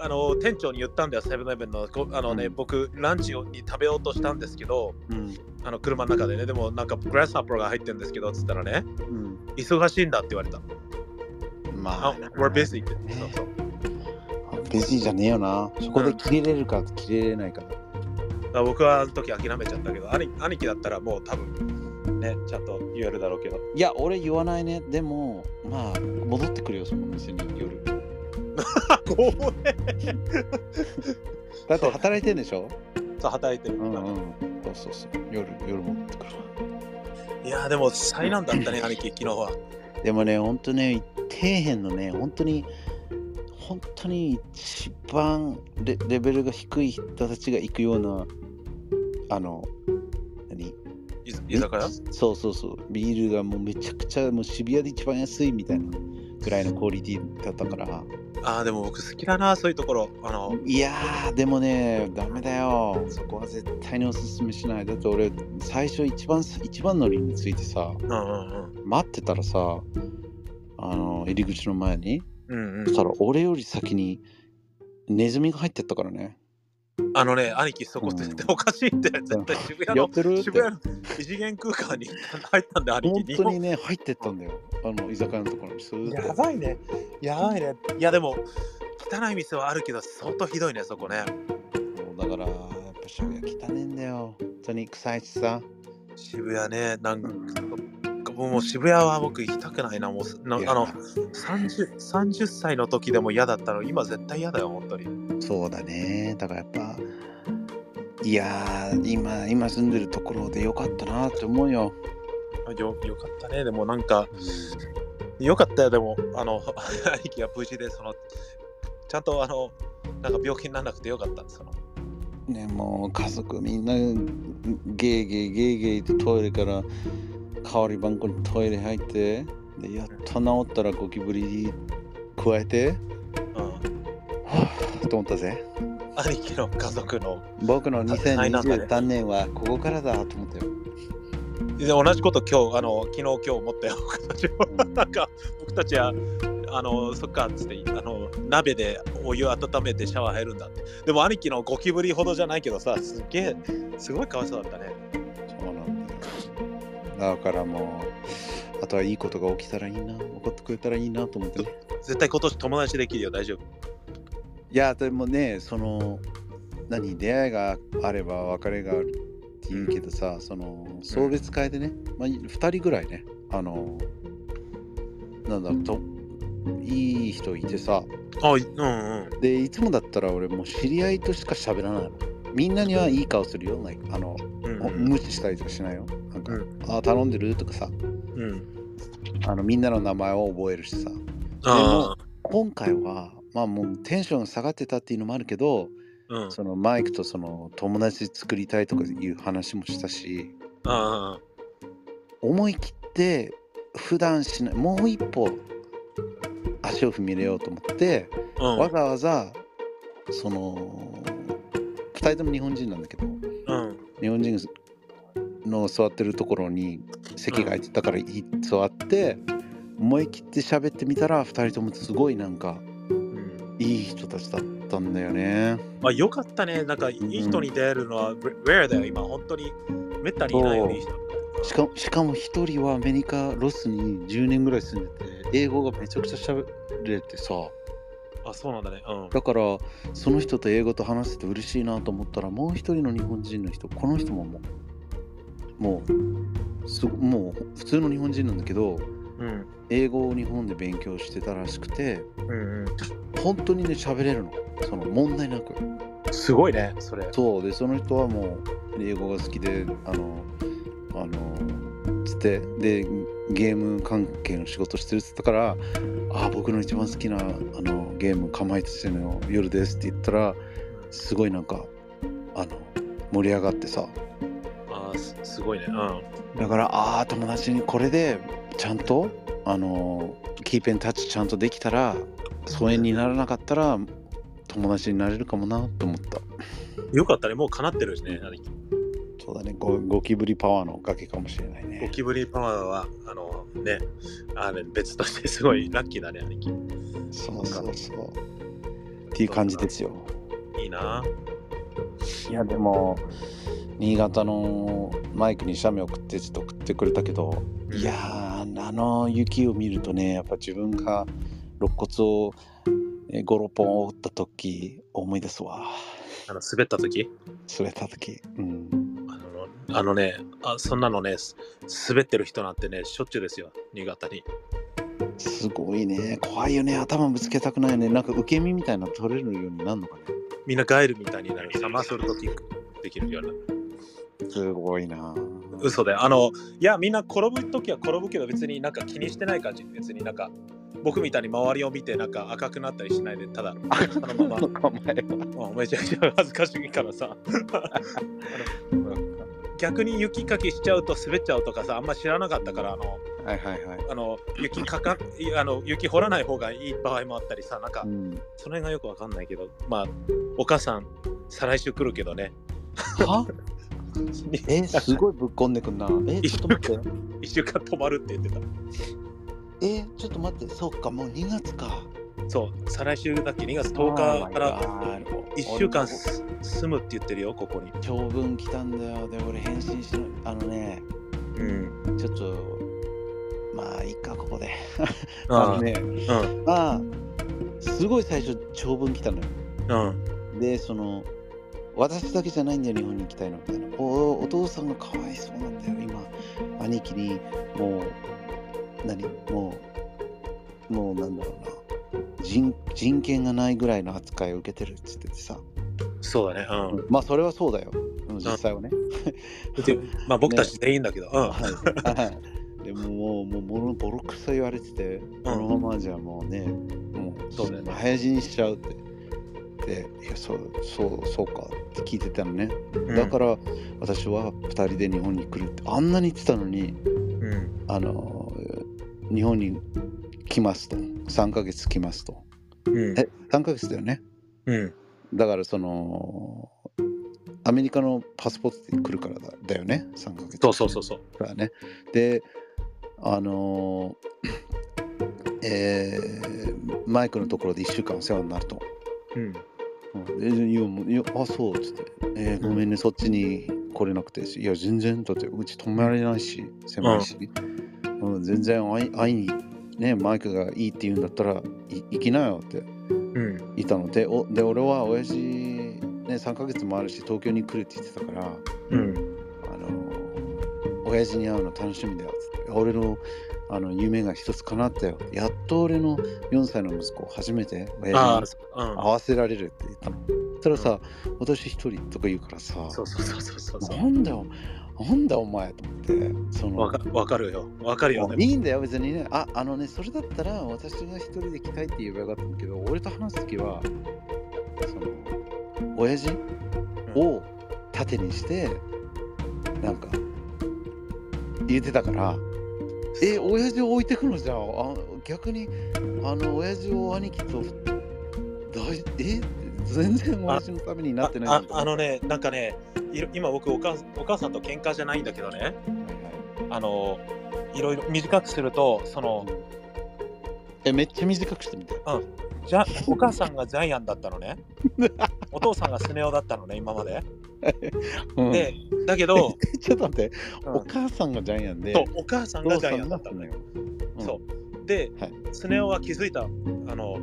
[0.00, 5.34] あの店長に言ったんだよセブンイレブンのこあのね、うん僕ランチをに食べようとしたんですけどうん。
[5.64, 9.38] あの車の中でねでもなんかグラスハッパーが入ってるんですけどっつったらねうん。
[9.56, 10.60] 忙しいんだって言われた
[11.74, 13.58] まああ、we're busy って、ねそうそう
[14.70, 15.70] ビジーじゃねえよな。
[15.80, 17.68] そこで切れれるか切れれないかだ。
[17.68, 17.78] だか
[18.52, 24.80] ら僕はあの時諦めちゃったけど兄兄貴だったらもう多分ねちゃんと言えるだろうけどいや、俺言わないね。
[24.80, 27.97] でも、まあ、戻ってくるよ、その店に夜。
[29.06, 29.36] ごめん
[31.68, 32.68] だって働いてんでしょ？
[33.18, 34.16] そう働いてる、うんうん。
[34.64, 35.10] そうそうそう。
[35.32, 36.36] 夜、夜戻ってくるわ。
[37.44, 39.50] いやでも災難だったね兄貴昨日は。
[40.04, 42.64] でもね、ほんとね、底辺のね、本当に、
[43.56, 48.26] 本当に一番レレベルが低い人たちが行くような、
[49.30, 49.64] あの、
[50.48, 50.68] 何？
[50.68, 50.74] い
[51.48, 51.88] 居酒屋？
[52.12, 52.76] そうそうそう。
[52.90, 55.98] ビールがもうめちゃくちゃ、もう渋谷で一番安いみたいな
[56.42, 58.02] ぐらいのクオリティだったから。
[58.42, 63.04] ああでも僕好きだなそういうところあのいやー、でもね、ダメだよ。
[63.08, 64.86] そこは絶対におすすめしない。
[64.86, 69.80] だって俺、最初一番、一番乗りについてさ、うんうん待ってたらさ、
[70.78, 74.20] あの、入り口の前に、うんうんそしたら俺より先に
[75.08, 76.38] ネズミが入ってったからね。
[77.14, 80.80] あのね、兄貴、そこうん絶対おかしいって、絶対渋谷のやってるって渋谷の
[81.18, 82.06] 異次元空間に
[82.50, 83.36] 入ったんで、兄本貴。
[83.36, 84.60] 当にね、入ってったんだよ。
[84.84, 86.76] あの居酒屋のところにやばいね。
[87.20, 87.76] やばいね。
[87.98, 88.36] いや、でも、
[89.10, 91.24] 汚い店はあるけど、相当ひどいね、そこね。
[92.18, 92.58] だから、やっ
[93.02, 94.34] ぱ渋谷汚ねえんだよ。
[94.38, 95.60] 本当に臭いしさ。
[96.16, 97.30] 渋谷ね、なんか、
[98.46, 105.42] もう渋谷は僕行きたくないな、もう、なあの、30, 30歳の時でも嫌だったの、今絶対嫌だよ、本当に。
[105.42, 106.36] そうだね。
[106.38, 106.96] だからやっぱ、
[108.22, 111.92] いやー、今、今住んでるところでよかったなって思うよ。
[112.76, 114.28] よよかったね、でもなんか、
[115.40, 116.62] よかったよ、でも、あの、
[117.14, 118.14] 兄貴が無事で、その、
[119.08, 119.70] ちゃんと、あの、
[120.22, 121.72] なんか病気にならなくてよかった、その。
[122.48, 126.82] ね、もう家族みんなゲーゲーゲーゲーってトイレから
[127.70, 129.44] 代わり番号にトイレ入って
[129.78, 131.72] でやっと治ったらゴキブリ
[132.36, 132.96] 加えてうん。
[134.44, 135.64] はぁと思ったぜ
[136.16, 137.40] 兄貴の家族の。
[137.62, 140.64] 僕の大変なんだね2023年はここからだと思ったよ、
[141.78, 143.96] で同じこと今日、あの、昨日、今日思ったよ、
[144.94, 146.12] なんか、僕たちは、
[146.72, 150.82] あの、そっかっつって、あの、鍋でお湯温めてシャワー入るんだって。
[151.06, 153.56] でも、兄貴のゴキブリほどじゃないけどさ、すっげえ、
[153.96, 154.92] すごいかわいそうだったね。
[157.18, 158.02] だからも
[158.80, 161.68] うあとはいいことが起きたらいいな起こってくれたらいいなと思ってね。
[162.02, 163.58] 絶対今年友達できるよ、大丈夫。
[164.70, 166.20] いやでもねその
[166.88, 169.10] 何出会いがあれば別れがあるっ
[169.60, 173.98] て言うけどさ、その送別会でね、まあ、2人ぐらいねあの
[175.48, 176.00] なんだろうと
[176.82, 178.04] いい人いてさ。
[178.42, 179.40] あ、うんうん。
[179.40, 182.12] でいつもだったら俺もう知り合いとしか喋らないの。
[182.54, 186.06] みんなにはいい顔するよ、like あのうんうん無視したりとかしないよ
[186.42, 187.54] なんか、うあ頼んでる？
[187.54, 188.62] とかさうん。
[189.46, 191.10] あのみんなの名前を覚えるしさ
[191.64, 195.88] あ今回はまあもうテンション下がってたっていうのもあるけど
[196.30, 196.52] あ、うん。
[196.52, 200.50] そのマイクとその友達作りたいとかいう話もしたし
[200.84, 201.38] あ
[202.40, 203.52] 思い切って
[203.96, 205.48] 普段しないもう一歩
[206.82, 208.78] 足を踏み入れようと思って、あ、うん。
[208.78, 209.52] わざわざ
[210.30, 211.22] その
[212.14, 213.96] 2人とも日本人なんだけどうん。
[214.20, 214.58] 日本人
[215.68, 217.00] の座ってるところに
[217.36, 218.24] 席が空いてたからい
[218.60, 219.38] 座って
[219.98, 222.78] 思い切って喋ってみたら2人ともすごいなんか
[223.10, 225.78] うんいい人たちだったんだよね。
[226.00, 226.82] まあ、よかったね。
[226.82, 228.34] なんか、いい人に出会えるのは、
[228.66, 229.22] レアだよ、今。
[229.22, 229.72] 本当に、
[230.20, 231.12] めったにいないよ、いい人。
[231.62, 236.66] しかもしかも一人はアメリカロスに10年ぐらい住んでて英語がめちゃくちゃ喋
[237.04, 237.54] れてさ
[238.44, 239.02] あ、そうなんだね。
[239.06, 239.28] うん。
[239.28, 239.78] だから
[240.14, 244.62] その人と英語と話せて嬉しいなと思ったらもう一人の日本人の人この人ももう
[245.78, 246.02] も
[246.82, 248.98] うすごもう普通の日本人なんだけど
[249.38, 249.66] うん。
[249.90, 252.84] 英語を日本で勉強してたらしくてうん
[253.42, 255.98] 本当にね喋れるのその問題なくうん。
[256.32, 257.28] すごいね、それ。
[257.32, 258.58] そうでその人はも
[258.96, 260.42] う英語が好きであの
[261.14, 263.04] あのつってで
[263.50, 265.76] ゲーム関係の仕事してるっつったから
[266.34, 267.42] あ僕の一番好きなあ
[267.80, 270.54] のゲームかまいたちの夜ですって言ったら
[271.10, 271.84] すごいなんか
[272.54, 272.66] あの
[273.32, 274.06] 盛り上がってさ
[275.18, 275.86] すすごいね。
[275.88, 276.58] うん。
[276.60, 278.38] だからああ友達にこれで
[278.76, 279.30] ちゃんと
[279.64, 282.16] あのキーペンタッチちゃんとできたら
[282.66, 283.98] 疎遠にならなかったら
[284.68, 286.40] 友達になれるかもなと思った
[287.12, 288.70] よかったね、もう叶ってるしね、兄貴
[289.42, 293.98] そうだねゴゴキブリパワーのおかげかもしれないゴねキブリパワーは、あのね、
[294.54, 296.70] あれ別としてすごいラッキーだね、兄貴。
[297.30, 300.10] そうそうそうっていう感じですよ
[300.78, 301.22] いいな。
[302.50, 303.16] いやでも
[303.98, 311.26] 新潟のマイクに写メ送ってちょっと送ってくれたけどいやーあの雪を見るとねやっぱ自分が
[311.80, 312.52] 肋骨を
[313.30, 315.82] 56本折った時思い出すわ。
[316.48, 317.28] あの滑った時？
[317.78, 318.40] 滑った時。
[318.56, 318.88] うん。
[319.90, 321.56] あのねあ、そんなのね、す
[322.10, 324.42] 滑ってる人なんてね、しょっちゅうですよ、新潟に。
[325.38, 330.22] すごいね怖いよね頭ぶつけたくないねなんか受け身みたいなの取れるようになるのかね
[330.68, 331.70] みんなガエルみたいになる。
[331.80, 332.62] サマーソルトキック
[333.02, 334.50] できるような。
[334.50, 335.34] すごいな
[335.80, 336.12] 嘘で。
[336.12, 339.84] あの、いや、みんな転ぶ時は転ぶけど、別になんか気にしてない感じ。
[339.84, 340.50] 別になんか、
[341.02, 343.74] 僕みたいに周りを見てなんか赤くなったりしないで、ただ、
[344.12, 344.68] そのまま。
[344.68, 345.14] 構え
[345.56, 347.34] はめちゃくちゃ恥ずかしいからさ
[349.78, 353.98] 逆に雪かきしちゃうと滑っちゃうとかさあんま知らなかったからあのはいはいはい。
[354.10, 358.30] あの雪かかいあの雪掘らない方がいい場合もあったりさなんかうん。
[358.56, 360.06] その辺がよくわかんないけどまあ
[360.56, 361.06] お母さん
[361.48, 362.52] 再来週来るけどね。
[363.26, 363.46] は？
[364.68, 366.08] えすごいぶっこんでくんな。
[366.26, 367.08] えちょっと待って。
[367.40, 368.58] 1週間泊まるって言ってた。
[369.80, 372.02] えちょっと待ってそうかもう2月か
[372.48, 374.80] そう、再来週だっけ、2月10日から
[375.56, 377.92] 1週間す住むって言ってるよ、ここに。
[378.00, 379.28] 長文来たんだよ。
[379.28, 380.22] で、俺返信しない。
[380.44, 381.02] あのね、
[381.56, 382.18] うん。
[382.18, 382.56] ちょっと、
[383.74, 384.70] まあ、いいか、ここで。
[385.48, 386.64] ああのね、うん。
[386.64, 387.00] まあ、
[387.80, 389.44] すごい最初、長文来たのよ。
[390.54, 390.60] うん。
[390.60, 391.22] で、その、
[391.96, 393.96] 私だけじゃないんだよ、日本に行きたいのみたいな。
[393.98, 396.84] おお父さんがかわいそうなんだよ、今。
[396.84, 397.40] 兄貴に、
[397.76, 398.02] もう、
[399.04, 399.22] 何？
[399.50, 399.74] も
[400.90, 401.77] う、もうなんだろうな。
[402.42, 405.58] 人人権がないぐらいの扱いを受けてるって言っててさ。
[406.20, 406.66] そうだね。
[406.70, 407.06] うん。
[407.08, 407.90] まあ、それはそうだよ。
[407.92, 408.90] うん実際はね。
[409.84, 411.28] でまあ僕たち全員だけど。
[411.32, 412.84] うん。
[412.84, 416.66] でももう、もう、ものボロクソ言われてて、このままじゃもうね、
[417.12, 418.96] もう、そうだよね早死にしちゃうって。
[419.86, 422.70] で、いや、そう、そう、そうかって聞いてたのね。
[423.16, 423.58] だから、
[424.00, 426.94] 私は2人で日本に来るって、あんなに言ってたのに、
[427.40, 427.70] うん。
[427.88, 428.52] あの、
[429.34, 429.78] 日本に
[430.48, 430.96] 来ますと。
[431.28, 432.42] 3ヶ月来ますと。
[432.86, 433.18] うん。
[433.18, 434.22] え、3ヶ月だよね。
[434.66, 434.92] うん。
[435.34, 436.70] だから、その、
[437.64, 440.58] アメリカのパスポートで来るからだだよね、3ヶ月。
[440.60, 441.38] そうそうそうそう。
[441.38, 441.70] からね。
[442.12, 442.42] で、
[443.20, 444.48] あのー
[445.62, 446.58] えー
[447.06, 448.80] マイクのところで1週間お世話になると。
[449.34, 449.54] うん。
[450.70, 452.04] いやもうあ、そうっつって、
[452.36, 454.42] えーごめんね、そっちに来れなくて。
[454.42, 457.36] いや、全然、だってうち泊まれないし、狭いし、
[458.20, 459.48] うん全然会い会いに、
[459.98, 462.82] ね、マイクがいいって言うんだったら、い行きなよってう
[463.12, 463.74] ん。
[463.76, 464.08] 言ったの。
[464.08, 468.52] で、おで俺は親父、ね、3ヶ月もあるし、東京に来るって言ってたから、
[468.90, 469.14] うん。
[469.72, 473.18] あの親父に会うの楽しみだよって俺の
[473.70, 475.18] あの夢が一つ叶ったよ。
[475.32, 476.16] やっと俺の
[476.52, 478.62] 4歳の息子初めて親あ父に。
[478.76, 480.16] 会わせられるって言ったの。
[480.60, 481.00] そしたらさ、
[481.38, 483.82] 私一人とか言うからさそうそうそうそうそう。
[483.82, 484.44] そなんだよ
[485.00, 486.70] なんだお前と思ってそう。
[486.70, 487.68] のわかわかるよ。
[487.82, 488.44] わかるよね。
[488.44, 493.80] いいんだよ別にねああのねそれだったら私が一人で来たいって言えばよかったんだけど俺と話す時は
[494.86, 496.30] その親父
[497.14, 497.42] を
[497.92, 498.68] 盾にして
[499.82, 500.08] なんか
[501.66, 502.36] 言ってたから
[503.22, 504.36] え親父を置いてくの？
[504.38, 505.68] じゃああ逆に
[506.24, 507.62] あの親父を兄貴と
[508.72, 509.40] 大え？
[509.92, 512.76] 全然親父のためになってないあああのね、なんかね、
[513.32, 515.74] 今僕お母お母さんと喧嘩じゃないんだけどね、はいはい
[516.70, 517.18] あの、
[517.74, 519.46] いろいろ短くすると、その、
[520.84, 521.94] えめっちゃ短くしてみて
[522.66, 524.58] じゃお母さんがジャイアンだったのね。
[525.52, 527.22] お父さんがスネ夫だったのね、今まで。
[528.36, 528.74] うんで、
[529.06, 533.52] だけど、ちょっと待って、うんお母さんがジャイアンでそう、お母さんがジャイアンだったのよ。
[534.16, 534.40] 夫そ
[534.82, 534.86] う。
[534.86, 536.42] で、はいスネ夫は気づいた。
[536.42, 536.46] あ
[536.94, 537.18] の、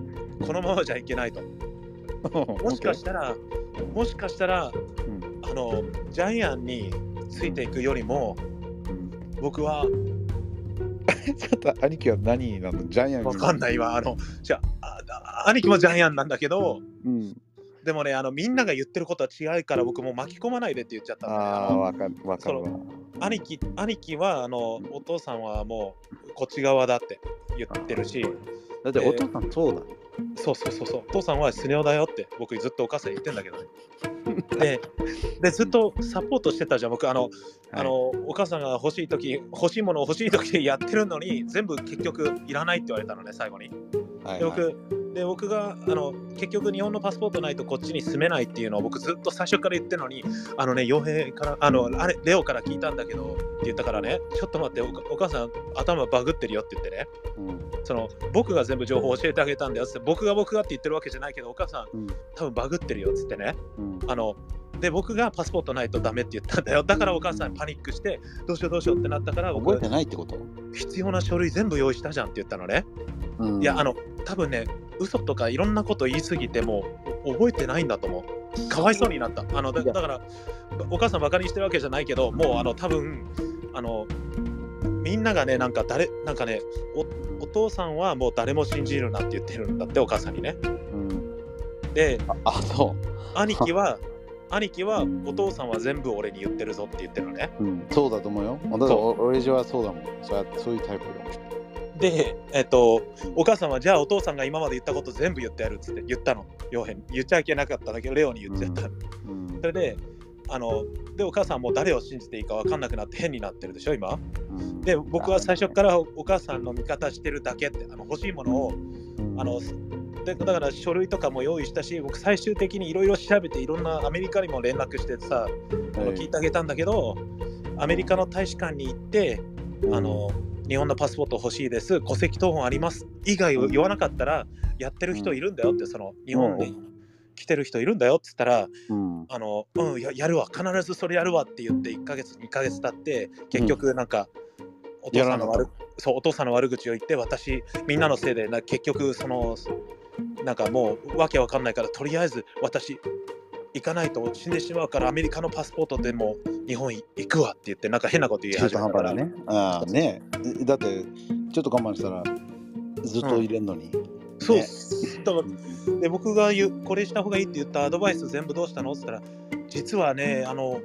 [0.46, 1.42] このままじゃいけないと。
[2.34, 3.36] もしかしたら、
[3.94, 4.78] もしかしたら、う
[5.10, 5.50] ん。
[5.50, 6.92] あの、ジャイアンに
[7.30, 8.36] ついていくよりも、
[8.90, 9.42] うん。
[9.42, 9.86] 僕は
[11.26, 12.88] ちょっと兄貴は何なの？
[12.88, 13.28] ジャイアンに。
[13.28, 13.96] わかんないわ。
[13.96, 15.02] あの、じゃあ、
[15.46, 17.36] あ兄貴もジャイアンなんだけど、うん、
[17.84, 22.70] でもね、あの、みんなが言ってることは違うから、僕もう巻き込まないでって言っちゃったああ、わかるわかるわ。
[23.20, 27.20] 兄貴兄貴はあのお父さんはもうこっち側だって
[27.58, 28.26] 言ってるし。
[28.84, 29.82] だってお父さんそうだ。
[30.36, 31.04] そうそうそうそう。
[31.08, 33.64] お父さんはスネ夫だよって僕ずっとお母さんに言ってんだけどね。
[34.60, 34.82] で
[35.42, 36.92] でずっとサポートしてたじゃん。
[36.92, 37.30] 僕あの、
[37.72, 43.70] あのお母さんが欲しい時欲しいものを欲しい時やってるのに全部結局いらないって言われたのね最後に。
[44.24, 44.58] はい、ではい。
[44.58, 50.26] 僕で僕があの結局日本のパスポートないとこっちに住めないっていうのを僕ずっと最初から言ってるのに
[50.58, 57.08] あのね傭兵からあのあれレオから聞いたんだけどって言ったからねちょっと待っておお母さん頭バグってるよって言ってね。
[57.38, 57.86] うん。
[57.86, 62.08] その僕が全部情報を教えてあげたんだよって僕が僕がって言ってるわけじゃないけどお母さんうん。
[62.36, 63.56] 多分バグってるよっつってね。
[63.78, 64.00] うん。
[64.08, 64.36] あの
[64.82, 66.84] で僕がパスポートないとダメって言ったんだよ。
[66.84, 70.38] だからお母さんパニックしてどうしようどうしようってなったから僕覚えてないってこと、
[70.74, 72.86] 必要な書類全部用意したじゃんって言ったのね。
[73.40, 74.66] うん、いや、あの、多分ね、
[75.00, 76.86] 嘘とかいろんなこと言いすぎて、も
[77.26, 78.26] う覚えてないんだと思
[78.58, 78.70] う。
[78.70, 79.44] かわいそうになった。
[79.54, 80.22] あのだから、
[80.90, 83.26] お母さんバカにしてるわけじゃないけど、もう、あの、多分
[83.76, 84.08] あの、
[85.04, 86.62] みんながね、なんか誰、なんかね
[86.96, 90.56] お、お父さんはもう誰も信じるなって言ってるんだって、お母さんにね。
[90.64, 92.96] うん、で、ああ、そ
[93.36, 93.38] う。
[93.38, 94.00] 兄貴は、
[94.50, 97.52] 兄貴はうんお父さんは全部俺に言ってるぞって言ってるのね。
[97.60, 98.60] うん、そうだと思うよ。
[98.64, 100.04] だからそお親父はそうだもん。
[100.22, 101.12] そうやそういうタイプよ。
[102.00, 103.02] で、えっと、
[103.36, 106.46] お母さんはじゃあお父さんが今まで言ったこと全部言ってやるっつって言ったの。
[106.72, 107.04] 傭兵に。
[107.12, 108.84] 言っちゃいけなかったんだけど、レオに言っちゃった。
[108.84, 109.60] うん。
[109.62, 109.98] それで、
[110.50, 110.84] あの、
[111.16, 114.20] で、お母さんもう誰を信じていいか分かんなくなって変になってるでしょ、今。
[114.50, 114.82] うん。
[114.82, 119.40] で、僕は最初からお母さんの味方してるだけって、あの欲しいものを、うん。
[119.40, 119.60] あの、
[120.26, 127.16] でだから書類とかも用意したし、僕最終的にいろいろ調べて、いろんなアメリカにも連絡してさ、あの聞いてあげたんだけど、
[127.78, 129.42] アメリカの大使館に行って、
[129.92, 130.32] あの、
[130.68, 132.02] 日本のパスポート欲しいです。
[132.02, 133.06] 戸籍謄本あります。
[133.26, 134.48] 以外を言わなかったら
[134.80, 136.76] やってる人いるんだよってその日本に
[137.36, 139.26] 来てる人いるんだよって言ったらうん。
[139.30, 144.28] あの、うん、ややるわ、必ずそれやるわって言って、1ヶ月、2ヶ月経って、結局、なんか、
[145.02, 149.56] お父さんの悪そうお父さんの悪口を言って、私、みんなのせいで、な結局、その、
[150.44, 153.00] なんかもう、わけわかんないから、とりあえず、私、
[153.76, 159.32] 行かないと死んでしまうから、アメリカのパスポートでも日本行くわって言って、なんか変なこと言い始めたから、ね。
[159.48, 160.22] ああ、ね。
[160.62, 161.04] だって、
[161.54, 162.24] ちょっと我慢したら、
[163.04, 163.92] ずっと入れんのに。
[164.40, 164.66] そう、ね
[165.26, 170.82] だからで僕が言うこれした方がいいって言ったアドバイス全部どうしたのって言ったら実はねあのお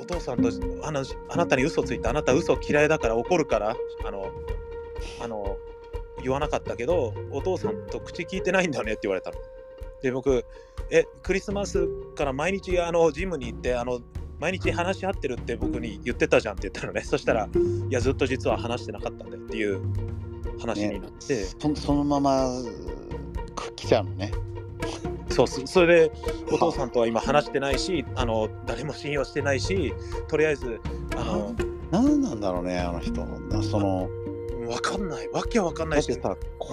[0.00, 0.48] お父さんと
[0.82, 4.26] あのあなたに嘘ついたあなた嘘嫌いだから怒るからあの
[5.22, 5.56] あの
[6.22, 9.36] 言わなかったけどお父さんと口聞いてないんだよねって言われたの
[10.04, 10.44] で僕
[10.90, 14.00] えクリスマスから毎日あのジムに行ってあの
[14.38, 17.48] 毎日話し合ってるって僕に言ってたじゃんって言ったのね そしたら
[17.88, 19.80] いやずっと実は話してなかったんだよっていう
[20.60, 22.48] 話になって、そそのまま
[23.74, 24.30] 来ちゃうのね。
[25.30, 26.12] そうそそれで
[26.52, 29.92] お父さんとは今話してないしあの誰も信用してないし
[30.28, 30.80] とりあえず
[31.16, 31.54] あの
[31.90, 33.24] 何なんだろうね、あの人。
[33.62, 34.08] その、
[34.64, 35.28] 分かんない。
[35.28, 36.08] わけわかんないし。
[36.08, 36.68] だってさ、こ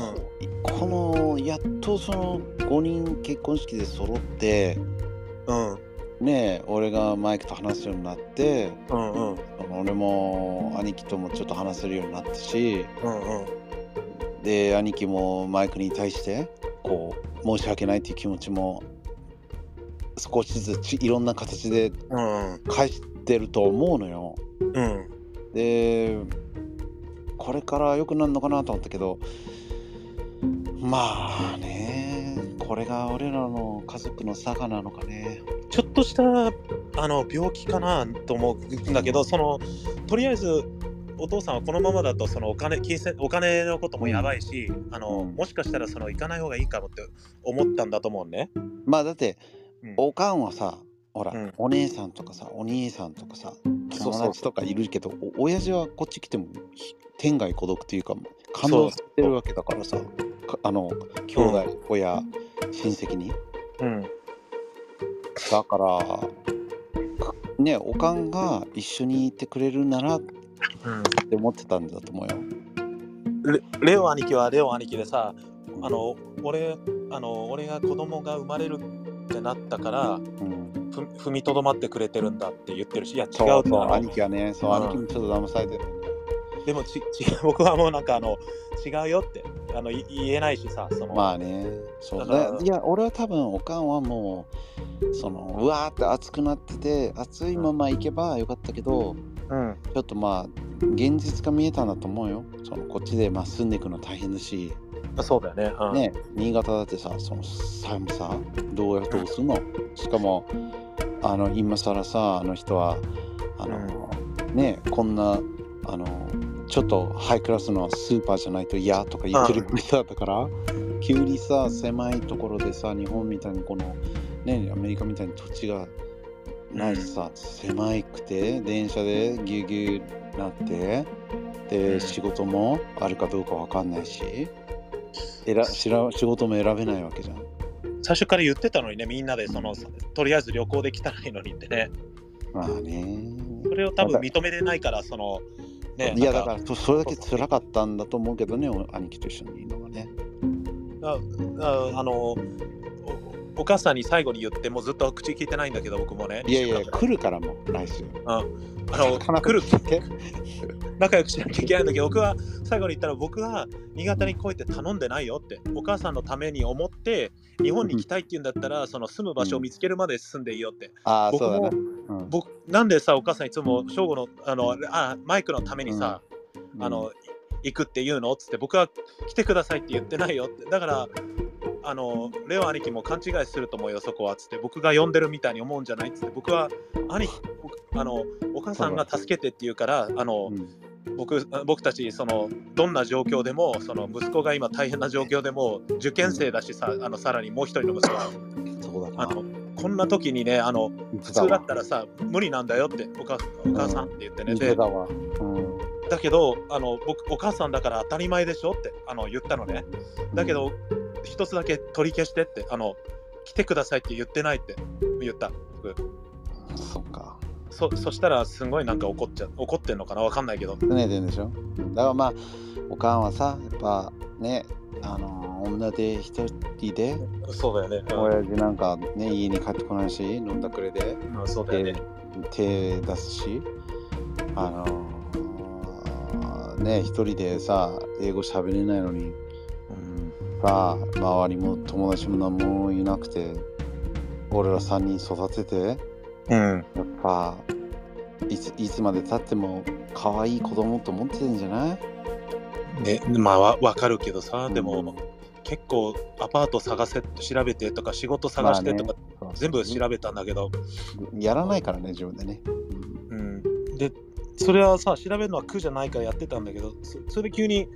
[0.63, 4.77] この、やっとその5人結婚式で揃って、
[5.47, 6.25] うん。
[6.25, 9.37] ねえ俺がマイクと話すようになって、うんうん。
[9.79, 13.41] 俺も兄貴ともちょっと話せるようになったし、うんう
[14.39, 14.43] ん。
[14.43, 16.51] で、兄貴もマイクに対して、
[16.83, 18.83] こう、申し訳ないっていう気持ちも、
[20.17, 22.61] 少しずついろんな形でうん。
[22.67, 24.35] 返してると思うのよ。
[24.59, 25.09] うん。
[25.53, 26.17] で
[27.41, 29.17] これから良くなるのかなと思ったけど
[30.79, 35.41] まあねこれが俺らの家族の差がなのかね。
[35.69, 39.59] ちょっとしたあの病気かなと思うんだけどその
[40.07, 40.63] とりあえず
[41.17, 45.35] お父さんはこのままだとそのお金金銭お金のこともやばいし、あのうん。
[45.35, 47.05] もしかしたらその行かない方がいいかもって
[47.43, 48.49] 思ったんだと思うね。
[48.85, 49.37] まあだって
[49.83, 49.93] うん。
[49.97, 50.77] おかんはさ
[51.13, 51.53] ほら、うん。
[51.57, 53.53] お姉さんとかさお兄さんとかさ
[53.99, 58.15] 友達とかいるけどお親父はこっち来てもひ天涯孤独っていうか
[58.53, 59.97] 感動してるわけだからさ
[60.51, 60.91] かあの
[61.27, 62.21] 兄弟、親
[62.71, 63.31] 親戚に。
[63.79, 64.01] うん。
[65.49, 65.85] だから
[67.25, 71.03] かねおかんが一緒にいてくれるならっうん。
[71.29, 73.61] て思ってたんだと思うよ。
[73.79, 75.33] レレオ兄貴はレオ兄貴でさ
[75.81, 76.77] あの俺
[77.11, 78.77] あの俺が子供が生まれる
[79.31, 84.89] ってなったからうん、ふ踏みとどまってくれてるんだって言ってるしいや違うそうそう兄貴はねそう、うん。
[84.89, 86.01] 兄貴もちょっと騙されてる。
[86.65, 88.37] でもちち 僕はもうなんかあの
[88.85, 89.43] 違うよって
[89.75, 91.65] あのい言えないしさその、まあね
[91.99, 94.45] そうだいや俺は多分おかんはも
[95.01, 99.30] うそのうわーって熱くなってて熱いまま行けばよかったけどうん
[99.93, 102.43] ちょっとまあ現実が見えたんだと思うよ。
[102.63, 104.73] そのこっちでまあ住んでいくの大変だし。
[105.21, 108.33] そうだよね,、うん、ね新潟だってさその寒さ
[108.73, 109.59] どうやってどうすんの？
[109.95, 110.45] しかも
[111.21, 112.97] あの今更さあの人は
[113.57, 114.09] あの、
[114.53, 115.39] ねこんな
[115.87, 116.05] あの
[116.67, 120.47] ちょっとハイクラスのスーパーじゃないと嫌とか言ってる人だったから、
[121.01, 123.93] 急にさ狭いところでさ日本みたいにこの
[124.45, 125.85] ねアメリカみたいに土地が
[126.73, 130.01] ないしさ、狭くて電車でぎゅうぎゅ
[130.35, 131.05] うなって
[131.69, 134.47] で、うん仕事もあるかどうかわかんないし
[135.45, 137.43] えらしら仕事も選べないわけじゃん。
[138.03, 139.73] 最初から言ってたのにねみんなでその
[140.13, 141.89] とりあえず旅行で来たらいいのにってね
[142.53, 143.05] まあね。
[143.63, 145.39] それを多分認めれないからその
[145.97, 150.09] ねいやだからそそれだけ辛かったんだと思うけどねお兄貴と一緒にいるのがね。
[151.03, 151.17] あ
[151.59, 152.35] ああの
[153.57, 156.43] おお母さんに最後に言ってもうずっと口聞いてないんだけど僕もね。
[156.47, 158.03] いやいや来るからもう来週。
[158.25, 158.43] あ
[158.91, 159.63] の来る。
[159.63, 160.01] って。
[160.99, 165.59] 仲良くしなきゃいけないんだけど僕は最後に言ったら僕は新潟に来いって頼んでないよって。
[165.75, 170.91] お母さんのために思って日本に来たいって言うんだったらその住む場所を見つけるまで住んでいいよって。
[171.03, 171.69] ああそうだね。
[172.09, 172.29] うん。
[172.29, 176.21] 僕なんでさお母さんいつも正午のあのあマイクのためにさ、
[176.79, 177.11] あの
[177.63, 178.89] 行くって言うのっつって僕は
[179.27, 180.65] 来てくださいって言ってないよって。
[180.65, 181.07] だから
[181.83, 184.57] あのレオ兄貴も勘違いすると思うよそこはっつって。
[184.57, 186.31] 僕が呼んでるみたいに思うんじゃないっつって。
[186.33, 186.69] 僕は
[187.09, 188.23] 兄貴僕あの
[188.53, 190.67] お母さんが助けてって言うからあの、うん。
[191.17, 198.29] 僕僕たちそのどんな状況でもその息子が今大変な状況でも受験生だしさあのさらにもう一人の息子は
[198.81, 199.23] そうだな。
[199.23, 199.43] あの
[199.75, 200.91] こんな時にねあの
[201.23, 204.53] 普通だったらさ無理なんだよってお母お母さんって言ってね。
[204.53, 205.77] うん。
[206.07, 209.85] だけどあの僕お母さんだから当たり前でしょってあの言ったのね。
[210.35, 210.71] だけど
[211.23, 212.95] 一つだけ取り消してってあの
[213.45, 214.75] 来てくださいって言ってないって
[215.19, 215.51] 言った
[215.83, 215.95] 僕。
[216.75, 217.37] そっか。
[217.69, 220.73] そそしたらすごいなんか怒っちゃ怒ってんのかなわかんないけど。
[220.73, 221.49] 拗ねてんでしょ？
[221.93, 222.33] だからまあ
[222.89, 224.65] おかんはさやっぱね
[225.01, 226.45] あの女で一
[226.79, 227.15] 人で
[227.49, 228.21] そうだよね、うん。
[228.23, 231.93] 親父なんかね家に帰ってこないし飲んだくれでうんそうだよね。
[232.51, 233.61] 手手出すし
[234.55, 235.07] あの
[236.77, 239.33] ね一人でさ英語喋れないのに
[240.61, 243.53] うんさ周りも友達も何もいなくて
[244.51, 245.97] 俺ら3人育てて
[246.49, 246.85] うん。
[246.95, 247.57] やっぱ
[248.49, 249.83] いついつまでたっても
[250.13, 251.99] 可愛い子供と思ってるんじゃない？
[253.03, 255.15] ねまあわわかるけどさでも
[255.63, 259.15] 結構アパート探せ調べてとか仕事探してとか、
[259.53, 260.69] 全部調べたんだけど、
[261.39, 262.59] やらないからね自分でね、
[263.29, 263.63] うん、
[263.97, 264.11] で
[264.57, 267.87] それはさ調べるのは苦じゃないからやってたんだけどそそれで急に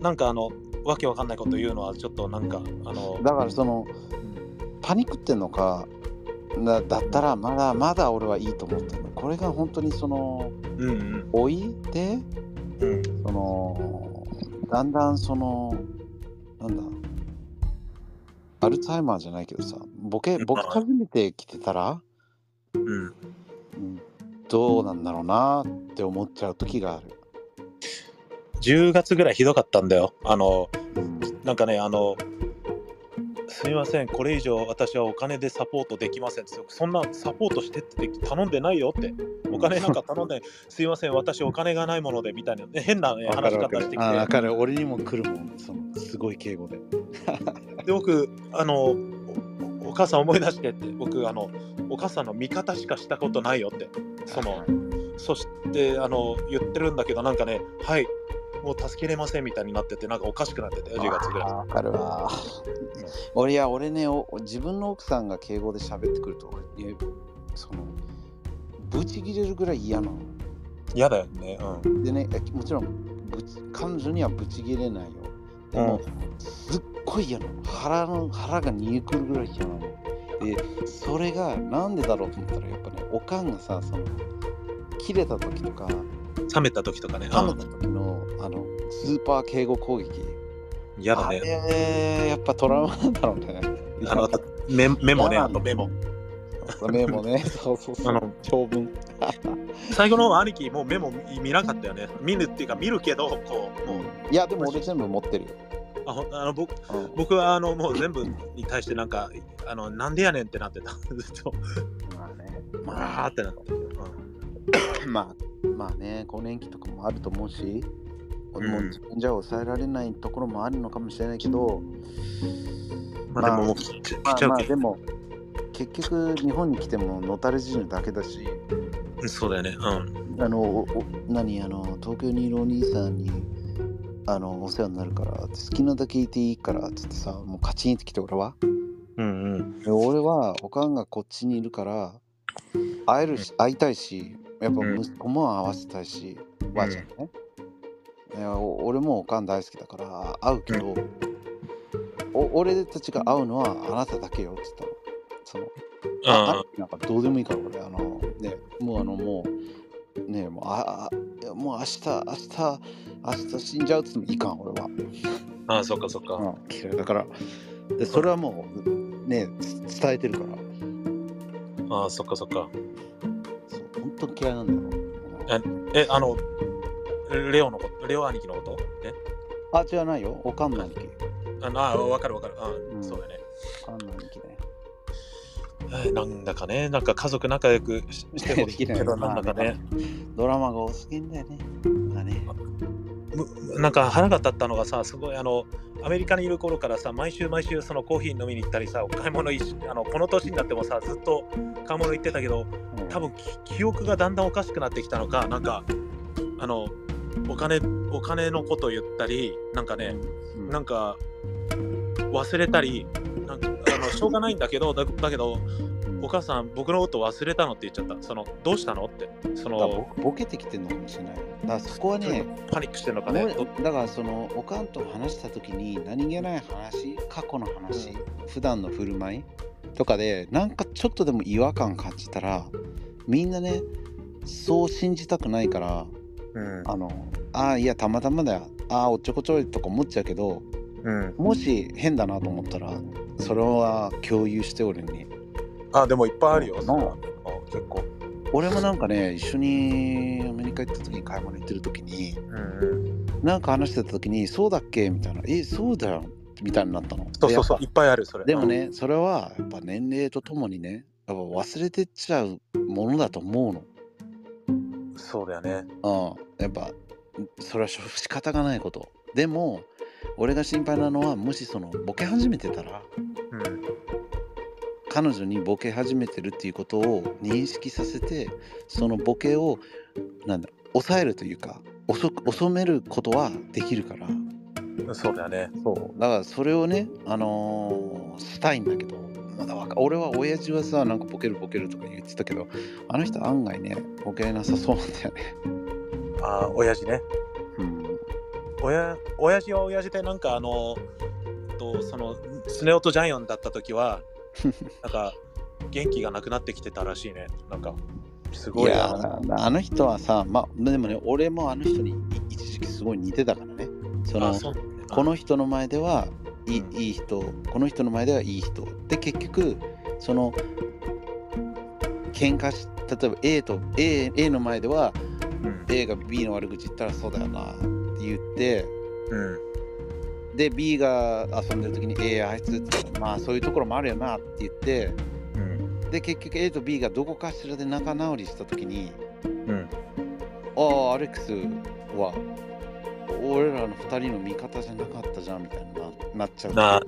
[0.00, 0.50] なんかあの
[0.84, 3.86] わけわかんないこと言うのはちょっとなんかあのだからその
[4.82, 5.86] パニックってんのか
[6.62, 9.08] だだったらまだまだ俺はいいと思ってるの。
[9.10, 11.30] これが本当にそのうんうん。
[11.32, 12.18] 老いて
[12.80, 13.02] うん。
[13.24, 14.26] その
[14.70, 15.74] だんだんその
[16.60, 16.82] なんだ
[18.60, 22.00] アルツハイマーじゃないけどさボケボケ始めてきてたら、
[22.74, 23.14] うん。
[23.76, 24.00] うん、
[24.48, 27.08] どうなんだろうなって思っちゃう時がある、
[28.64, 30.14] 10月ぐらいひどかったんだよ。
[30.24, 32.16] あのうんなんかねあの
[33.46, 39.12] すみませんこれ以上私はお金でサポートできませんってそんなサポートしてって頼んでないよって。
[39.52, 43.98] お金なんか頼んですいません私お金がないものでみたいな、ね、変な、ね、話し方してきて。
[43.98, 44.54] わかる。
[44.54, 46.78] 俺にも来るもんそのすごい敬語で。
[47.84, 48.96] で僕あの
[49.84, 51.50] おお母さん思い出してって僕あの
[51.90, 53.90] お母さんの味方しかしたことないよって。
[54.24, 54.64] その
[55.18, 58.06] そしてあの言ってるんだけどなんかねはい
[58.64, 62.30] もう助けれませんみたいになっててなんかおかしくなってて10月ぐらいわかるわ。
[63.34, 66.50] 俺いや俺ねお自分の奥さんが敬語で喋ってくると
[67.54, 67.84] その
[68.88, 70.18] ブチギレるぐらい嫌なの。
[70.94, 72.02] 嫌だよねうん。
[72.02, 75.10] でねえもちろんぶち彼女にはブチギレないよ。
[75.70, 76.00] でも、
[76.38, 77.52] すっごい嫌なの。
[77.64, 79.80] 腹の腹が煮えくるぐらい嫌なの。
[79.80, 84.04] でそれがなんでだろうと思ったらやっぱねおかんがさその
[84.98, 85.86] 切れた時とか
[86.54, 88.13] 冷めた時とかね、冷めた時の、
[88.44, 90.10] あのスーパー敬語攻撃。
[90.98, 92.28] 嫌だね。
[92.28, 93.60] やっぱトラウマなんだろうね。
[94.06, 94.28] あの
[94.68, 95.88] メメモね、あとメモ。
[96.90, 97.38] メモね。
[97.48, 98.08] そうそうそう。
[98.08, 98.90] あの長文。
[99.92, 102.08] 最後の方兄貴、もうメモ見なかったよね。
[102.20, 105.50] 見るっていうか、見るけど、こう、もう、いやでも俺全部持ってるよ、
[106.06, 107.12] ああの僕うん。
[107.16, 108.24] 僕はあのもう全部
[108.54, 109.30] に対してなんか、
[109.66, 110.92] あのなんでやねんってなってた。
[110.92, 111.52] ずっと、
[112.14, 112.62] まあね。
[112.84, 113.70] まあってなって。
[113.70, 113.90] る。
[115.06, 115.44] まあ
[115.76, 118.03] まあね更年期とかもあると思うし、うん
[118.60, 122.02] もう自分じゃ抑えられないところもあるのかもしれないけど、うん
[123.32, 123.74] まあ、でも
[124.24, 124.98] まあでも
[125.72, 128.46] 結局日本に来てものたれ死ぬだけだし
[129.20, 129.76] うんそうだよね。
[129.78, 130.42] うん。
[130.42, 133.30] あのおお何あの東京にいるお兄さんに
[134.26, 138.72] あのお世話になるから好きなだけいていいからっつってさもうカチンって来て俺はうん
[139.16, 139.22] う
[139.58, 139.80] ん。
[139.80, 142.12] で俺はおかんがこっちにいるから
[143.06, 147.28] 会えるし会いたいしやっぱうん息子も会わせたいし、おばあちゃんね、いや
[148.36, 150.94] お俺もおかん大好きだから会うけど、
[152.32, 154.90] お俺たちが会うのはあなただけよって言ったの
[155.44, 155.64] その
[156.26, 159.44] あああなんかどうでもいいから俺あのねもうあのも
[160.16, 162.80] うねもうああいやもう明日明日
[163.24, 164.88] 明日死んじゃうって言ってもいいかん俺は、
[165.68, 166.34] あ、あそっかそっか。
[166.34, 167.26] うん、嫌いだから
[167.98, 169.46] でそれはもうね
[170.02, 170.44] 伝えてるか
[171.88, 172.68] らあそっかそっか。
[173.68, 175.04] そう本当に嫌いなんだよ。
[175.94, 176.36] え、あの、
[177.34, 178.76] レオのこと、レオ兄貴のこと？
[179.04, 179.12] え？
[179.72, 180.40] あ、違うないよ。
[180.44, 181.08] おかんの兄貴。
[181.62, 182.54] あのあ、わかるわかる。
[182.90, 183.40] うん、うんそうだね。
[183.82, 184.56] おかんの兄貴ね。
[186.06, 189.78] えなんだかね、なんか家族仲良くししてほしいけど、なんだかね、
[190.36, 191.58] ドラマが多すぎんだよね。
[192.12, 192.46] まあね。
[193.34, 195.64] むなんか腹が立ったのがさ、すごいあの、
[196.02, 201.44] アメリカにいる頃からさ、毎週毎週そのコーヒー飲みに行ったりさ、お買い物あのこの年になってもさ、ずっと
[201.86, 202.66] 買い物行ってたけど、
[203.10, 205.84] 多分き記憶がだんだんおかしくなってきたのか、なんか、
[206.60, 206.86] あの、
[207.48, 207.80] お金、
[208.10, 210.16] お金のこと言ったり、なんかね、
[210.56, 211.16] うん、なんか
[212.32, 213.06] 忘れたり、
[213.46, 218.26] なんかあの しょうがないんだけど、だだけど、うんお母さん、僕のこと忘れたのって言っちゃった。
[218.26, 219.28] そのどうしたのって。
[219.56, 219.76] その
[220.16, 221.34] ボボケてきてんのかもしれない。
[221.34, 223.46] だからそこはね、パニックしてるのかね。
[223.46, 228.16] どだからそのおかんと話した時に何気ない話、過去の話、
[228.46, 229.44] 普段の振る舞い
[229.94, 232.66] とかでなんかちょっとでも違和感感じたら
[233.26, 233.82] みんなね
[234.44, 236.06] そう信じたくないから
[236.54, 237.10] うんあの
[237.52, 240.62] ああいやたまたまだよああおっちょこちょいとか思っちゃうけど
[241.04, 242.90] うん、もし変だなと思ったら
[243.38, 245.26] それは共有して俺に
[245.94, 246.74] あ、でもいっぱいあるよ。
[246.74, 247.16] うんそれは
[247.66, 248.04] 結構。
[248.52, 253.42] 俺もなんかね、一緒にアメリカ行った時に買い物行ってる時に、うんうん。
[253.42, 255.42] なんか話してた時に、そうだっけみたいな。
[255.46, 256.24] え、そうだよ。
[256.62, 257.28] みたいになったの。
[257.38, 258.44] そうそうそう、でいっぱいある、それ。
[258.44, 263.82] でもね、それはやっぱ年齢とともにね、やっぱ忘れてっちゃうものだと思うの。
[265.14, 265.18] うん。
[265.18, 265.86] そうだよね。
[266.02, 266.34] うん。
[266.58, 266.90] やっぱ、
[267.60, 269.08] それはし仕方がないこと。
[269.34, 269.80] でも、
[270.36, 273.02] 俺が心配なのは、もしそのボケ始めてたら、
[273.50, 273.84] うん。
[275.14, 278.48] 彼女にボケ始めてるっていうことを認識させて
[278.88, 279.78] そのボケを
[280.44, 284.26] なんだ抑えるというか遅く収めることはできるから
[285.14, 285.70] そうだよね。
[285.84, 289.16] そうだからそれをねあのーしたいんだけど
[289.56, 292.66] まだわか俺は親父はさなんかボケるボケるとか言ってたけど
[293.08, 295.54] あの人案外ねボケなさそうなんだよね。
[296.42, 297.20] ああ、親父ね。
[297.78, 298.04] うん。
[298.82, 300.96] 親親父は親父でなんかあの
[301.78, 302.36] とその
[302.66, 304.20] スネ夫とジャイアンだった時は
[305.02, 305.32] なんか
[305.90, 307.46] 元気がなくなってきてたらしいね。
[307.70, 307.94] なんか
[308.52, 312.14] すいごいやなあの人はさまあでもね俺もあの人にい
[312.50, 313.88] 一時期すごい似てたからね。
[314.24, 314.54] その
[315.10, 316.26] この人の前では
[316.66, 316.92] いい,、うん。
[316.94, 318.86] いい人この人の前ではいい人。
[319.08, 319.76] で結局
[320.18, 320.52] その
[322.32, 325.12] 喧嘩し例えば A と A, A の前では
[325.62, 325.84] うん。
[325.88, 328.84] A が B の悪口言ったらそうだよなって言って
[329.30, 330.56] うん。
[330.56, 335.12] で B が遊んでる時に A あいつってまあそういうところもあるよなって言って
[335.54, 336.10] うん。
[336.10, 339.12] で結局 A と B がどこかしらで仲直りした時に
[339.44, 339.88] うん。
[340.76, 341.52] ああアレックス
[342.16, 342.32] は
[343.42, 346.00] 俺らの2人の味方じゃなかったじゃんみたいにな
[346.34, 347.00] なっちゃうな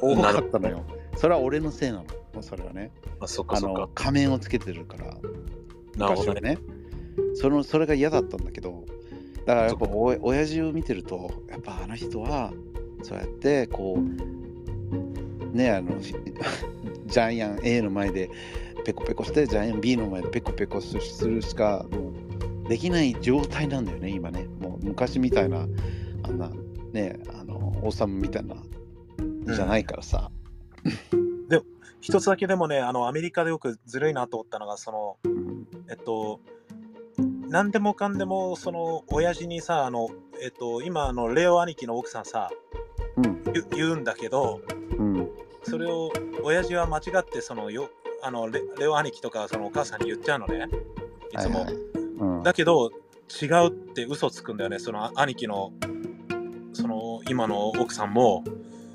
[0.00, 0.84] 多かったのよ。
[1.16, 2.04] それは俺のせいなの。
[2.42, 2.90] それはね。
[3.20, 5.16] あそっかそ仮面をつけてるから。
[5.96, 6.58] なるほどねね。
[7.34, 8.84] そのそれが嫌だったんだけど、
[9.46, 12.52] だからやっぱお親父を見てると、やっぱあの人は
[13.02, 18.30] そうやってこうねあの ジャイアン A の前で
[18.84, 20.94] ペコペコしてジャイアン B の前でペコペコす
[21.26, 22.12] るしかもう
[22.68, 24.46] できない状態なんだよね今ね。
[24.60, 25.66] もう昔みたいな
[26.22, 26.50] あんな
[26.92, 28.56] ねあの王様みたいな
[29.54, 30.30] じゃないからさ、
[32.04, 35.66] 一つだけでもねあのアメリカでよくずるいなと思ったのがそのうん。
[35.88, 36.38] えっと
[37.48, 40.10] 何でもかんでもその親父にさあの
[40.42, 42.50] えっと今あのレオ兄貴の奥さんさ
[43.16, 43.42] うん。
[43.52, 44.60] 言言うんだけど
[44.98, 45.30] うん。
[45.62, 46.12] それを
[46.42, 47.88] 親父は間違ってそのよ
[48.22, 50.68] あのレレオ兄貴とかそのお母さんに言っちゃうのね。
[51.32, 52.42] いつも、はいはいうん。
[52.42, 52.90] だけど
[53.42, 54.78] 違うって嘘つくんだよね。
[54.78, 55.72] そのあ兄貴の
[56.72, 58.44] その今の奥さんも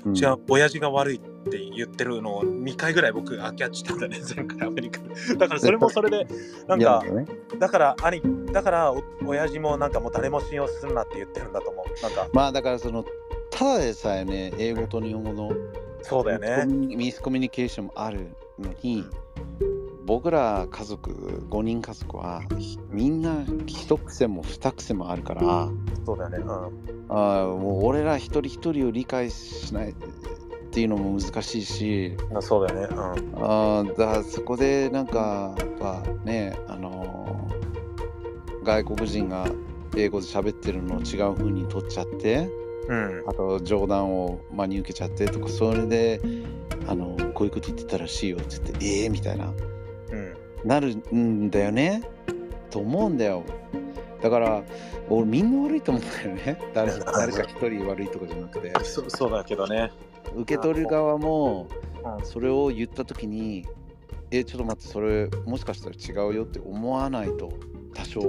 [0.04, 0.16] うん。
[0.16, 4.18] 違う親父が悪いって言ってるのを2回ぐらい僕あキャッチしたんだね。
[4.34, 5.36] 前回アメリカで。
[5.36, 6.26] だからそれもそれで
[6.66, 7.26] なんか嫌だよね。
[7.58, 12.02] だから兄だからお親父もなんかもう誰も信用するなって言ってるんだと思う。
[12.02, 12.28] なんか。
[12.32, 13.04] まあだからその
[13.50, 15.52] ただでさえね英語と日本語の
[16.02, 16.64] そうだよね。
[16.66, 19.04] ミスコミュニミスコミュニケーションもあるのに
[20.06, 21.10] 僕ら家族
[21.50, 22.42] 5人家族は
[22.90, 25.68] みんな一癖も二癖もあるから、
[26.04, 26.38] そうだよね。
[26.38, 26.50] うん。
[27.08, 29.94] あーもう俺ら一人一人を理解しないっ
[30.72, 32.88] ていうのも難しいしあそうだよね。
[32.90, 32.98] うん。
[33.42, 39.48] あーだそこでなんかやっぱねあのー外国人が
[39.96, 42.48] 英語で喋ってるのを違う風に取っちゃって
[42.88, 43.22] うん。
[43.26, 46.20] あと冗談を真に受けちゃってとかそれで
[46.86, 49.46] あのこういうこと言ってたらしいよって言ってええみたいな。
[49.46, 49.69] うん
[50.64, 52.02] なるんだよね。
[52.70, 53.44] と思うんだよ。
[54.22, 54.62] だから
[55.08, 56.60] 俺みんな悪いと思うんだよね。
[56.74, 58.72] 誰か誰か一人悪いとかじゃなくて。
[58.84, 59.90] そそうだけどね。
[60.36, 61.66] 受け取る側も
[62.18, 62.24] うん。
[62.24, 63.66] それを言った時に
[64.30, 67.52] えちょっと待ってそれもしかしたら違うよって思わないと。
[67.94, 68.26] 多少は。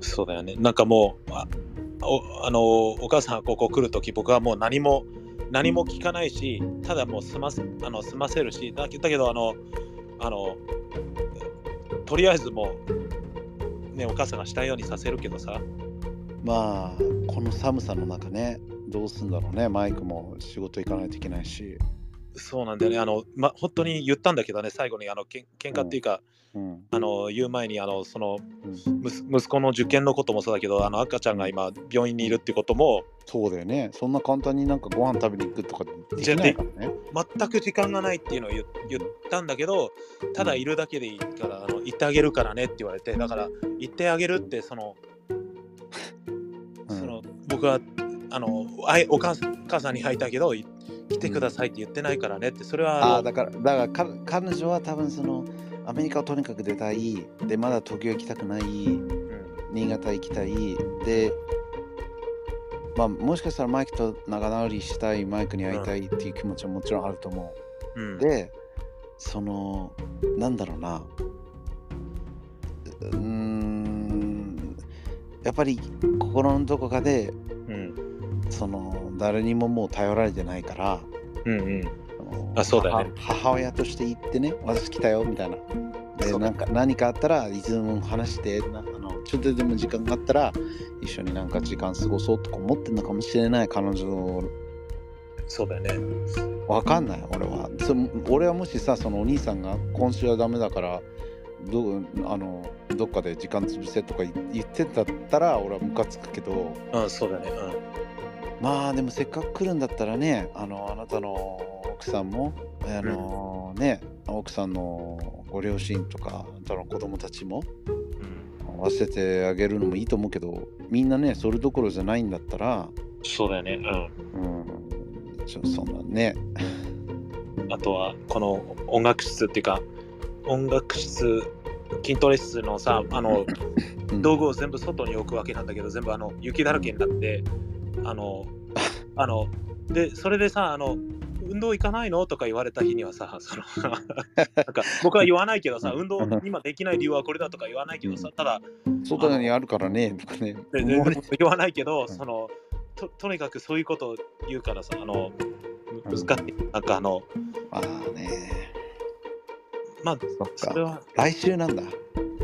[0.00, 0.56] そうだよね。
[0.56, 1.46] なんかもうあ
[2.02, 5.04] おあのお母さんがここ来るとき僕はもう何も
[5.50, 9.54] 何も聞かないしただもう済ませあの済ませるしだけだけどあの
[10.18, 10.56] あの
[12.12, 12.74] とりあえずも
[13.94, 15.58] うねお母さんがしたいようにさせるけどさ。
[16.44, 21.78] まあこの寒さの中ねどうすんだろうねマイクも仕事行かないといけないし。
[22.34, 22.98] そうなんだよね。
[22.98, 26.20] あのま本当に言ったんだけどね最後にあのけん喧嘩っていうか、
[26.54, 26.84] うん。
[26.90, 28.38] あの言う前にあのその
[28.86, 29.02] うん。
[29.04, 33.90] 息子の受験のこともそうだけどあの赤ちゃんが今病院にいるってこともそうだよね。
[33.92, 36.94] そんな簡単になんかご飯食べに行くとかできないからね。
[37.38, 39.92] 全く時間がないっていうのを言言ったんだけど
[40.34, 44.96] ただいるだけでいいからあの行ってあげるからねって言われてだから行ってあげるってその,、
[46.88, 46.98] うん。
[46.98, 47.78] その僕は
[48.30, 50.66] あのあいお母さんに会いたいけどい
[51.12, 55.44] 来てくださいって言ってないからねってそれはああ、だから、だからか彼女は多分その
[55.86, 57.26] アメリカをとにかく出たい。
[57.46, 58.62] で、まだ東京行きたくない。
[58.62, 59.22] うん
[59.72, 60.52] 新潟行きたい。
[61.04, 61.32] で、
[62.96, 67.54] まあもしかしたらマイクと仲直りしたい、マイクに会いたいっていう気持ちはもちろんあると思
[67.96, 68.18] うんう。
[68.18, 68.52] で、
[69.16, 69.92] その、
[70.36, 71.02] なんだろうな。
[73.00, 74.76] うーん
[75.42, 75.80] やっぱり
[76.20, 77.61] 心のどこかでうん。
[78.52, 81.00] その誰にももう頼られてないから
[81.44, 82.02] うんうん。
[82.54, 83.10] あそうだよね。
[83.16, 85.56] 母母親として言ってね私来たよみたいな。
[86.18, 90.52] でなんか何かあったらいつでも話してなあのちょっとでも時間があったら
[91.00, 94.42] 一緒になんか時間過ごそうとか思ってるのかもしれない彼女
[95.48, 95.90] そうだよね。
[96.68, 97.68] わかんない俺は。
[97.80, 97.94] そ
[98.30, 101.02] 俺はもしさそのお兄さんが今週はダメだから
[101.70, 106.72] どあのどっかで時間潰せとか言言ってたったら俺はムカつくけど。
[106.92, 107.52] うん、そうだね。
[108.62, 112.52] まあでもせっかく来るんだったらねあのあなたの奥さんも
[112.86, 118.74] あの、ね奥さんのご両親とかあなたの子供たちもうん。
[118.74, 118.80] うん。
[118.80, 122.88] 忘れてあげるのもいいと思うけどみんなねそれどころじゃないんだったら
[123.24, 123.78] そうだよね。
[124.34, 124.82] うん
[125.46, 126.34] ちょそんなね
[127.56, 127.72] うん。
[127.72, 129.80] あとは、この音楽室っていうか、
[130.46, 131.42] 音楽室、
[132.04, 133.46] 筋トレ室のさ、あの、うん
[134.20, 137.42] 道具を全部外に置くわけなんだけど、全部あの雪だらけになって、
[138.04, 138.46] あの、
[139.16, 139.48] あの、
[139.88, 140.96] で、それでさ、あの、
[141.44, 142.24] 運動行かないの？
[142.26, 144.04] とか言われた日にはさ、そのなん
[144.64, 148.60] か僕は言わないけどさ、運動今できない理由はこれだとか言わないけどさ、ただ、
[149.04, 150.56] 外にあるからねとかね。
[150.72, 151.00] 言
[151.46, 152.08] わないけど、ん。
[152.08, 152.48] その
[152.94, 154.16] ととにかくそういうことを
[154.48, 155.32] 言うからさ、あの
[156.06, 156.10] うん。
[156.10, 156.26] 難しい。
[156.72, 157.22] なんかあの、
[157.70, 157.80] まあ
[158.14, 158.72] ね
[160.04, 160.54] まあ、そっか。
[160.56, 161.82] それは、来週なんだ。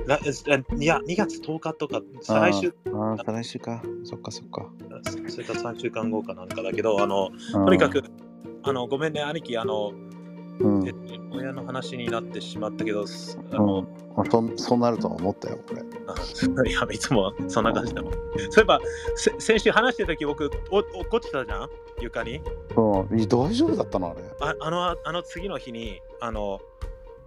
[0.06, 3.82] らいや、2月10日とか、再来週、ああ再来週か。
[4.04, 4.66] そっかそっか。
[5.28, 8.02] それから3週間後かなんかだけど、あの、ととにかく、
[8.62, 9.92] あの、ごめんね、兄貴、あの、
[10.60, 10.92] うん、え
[11.30, 13.66] 親の話になってしまったけど、すあうん。
[13.66, 13.82] の、
[14.16, 18.12] まあ、そそうなるとは思ったよこれあいや、いつもそんな感じだもん。
[18.12, 18.80] そういえば、
[19.14, 21.68] せ先週話してる時僕お、落っこちたじゃん？
[22.00, 22.40] 床に。
[22.76, 22.80] う
[23.14, 24.22] ん、大丈夫だったのあれ。
[24.40, 26.60] ああの、あの次の日に、あの、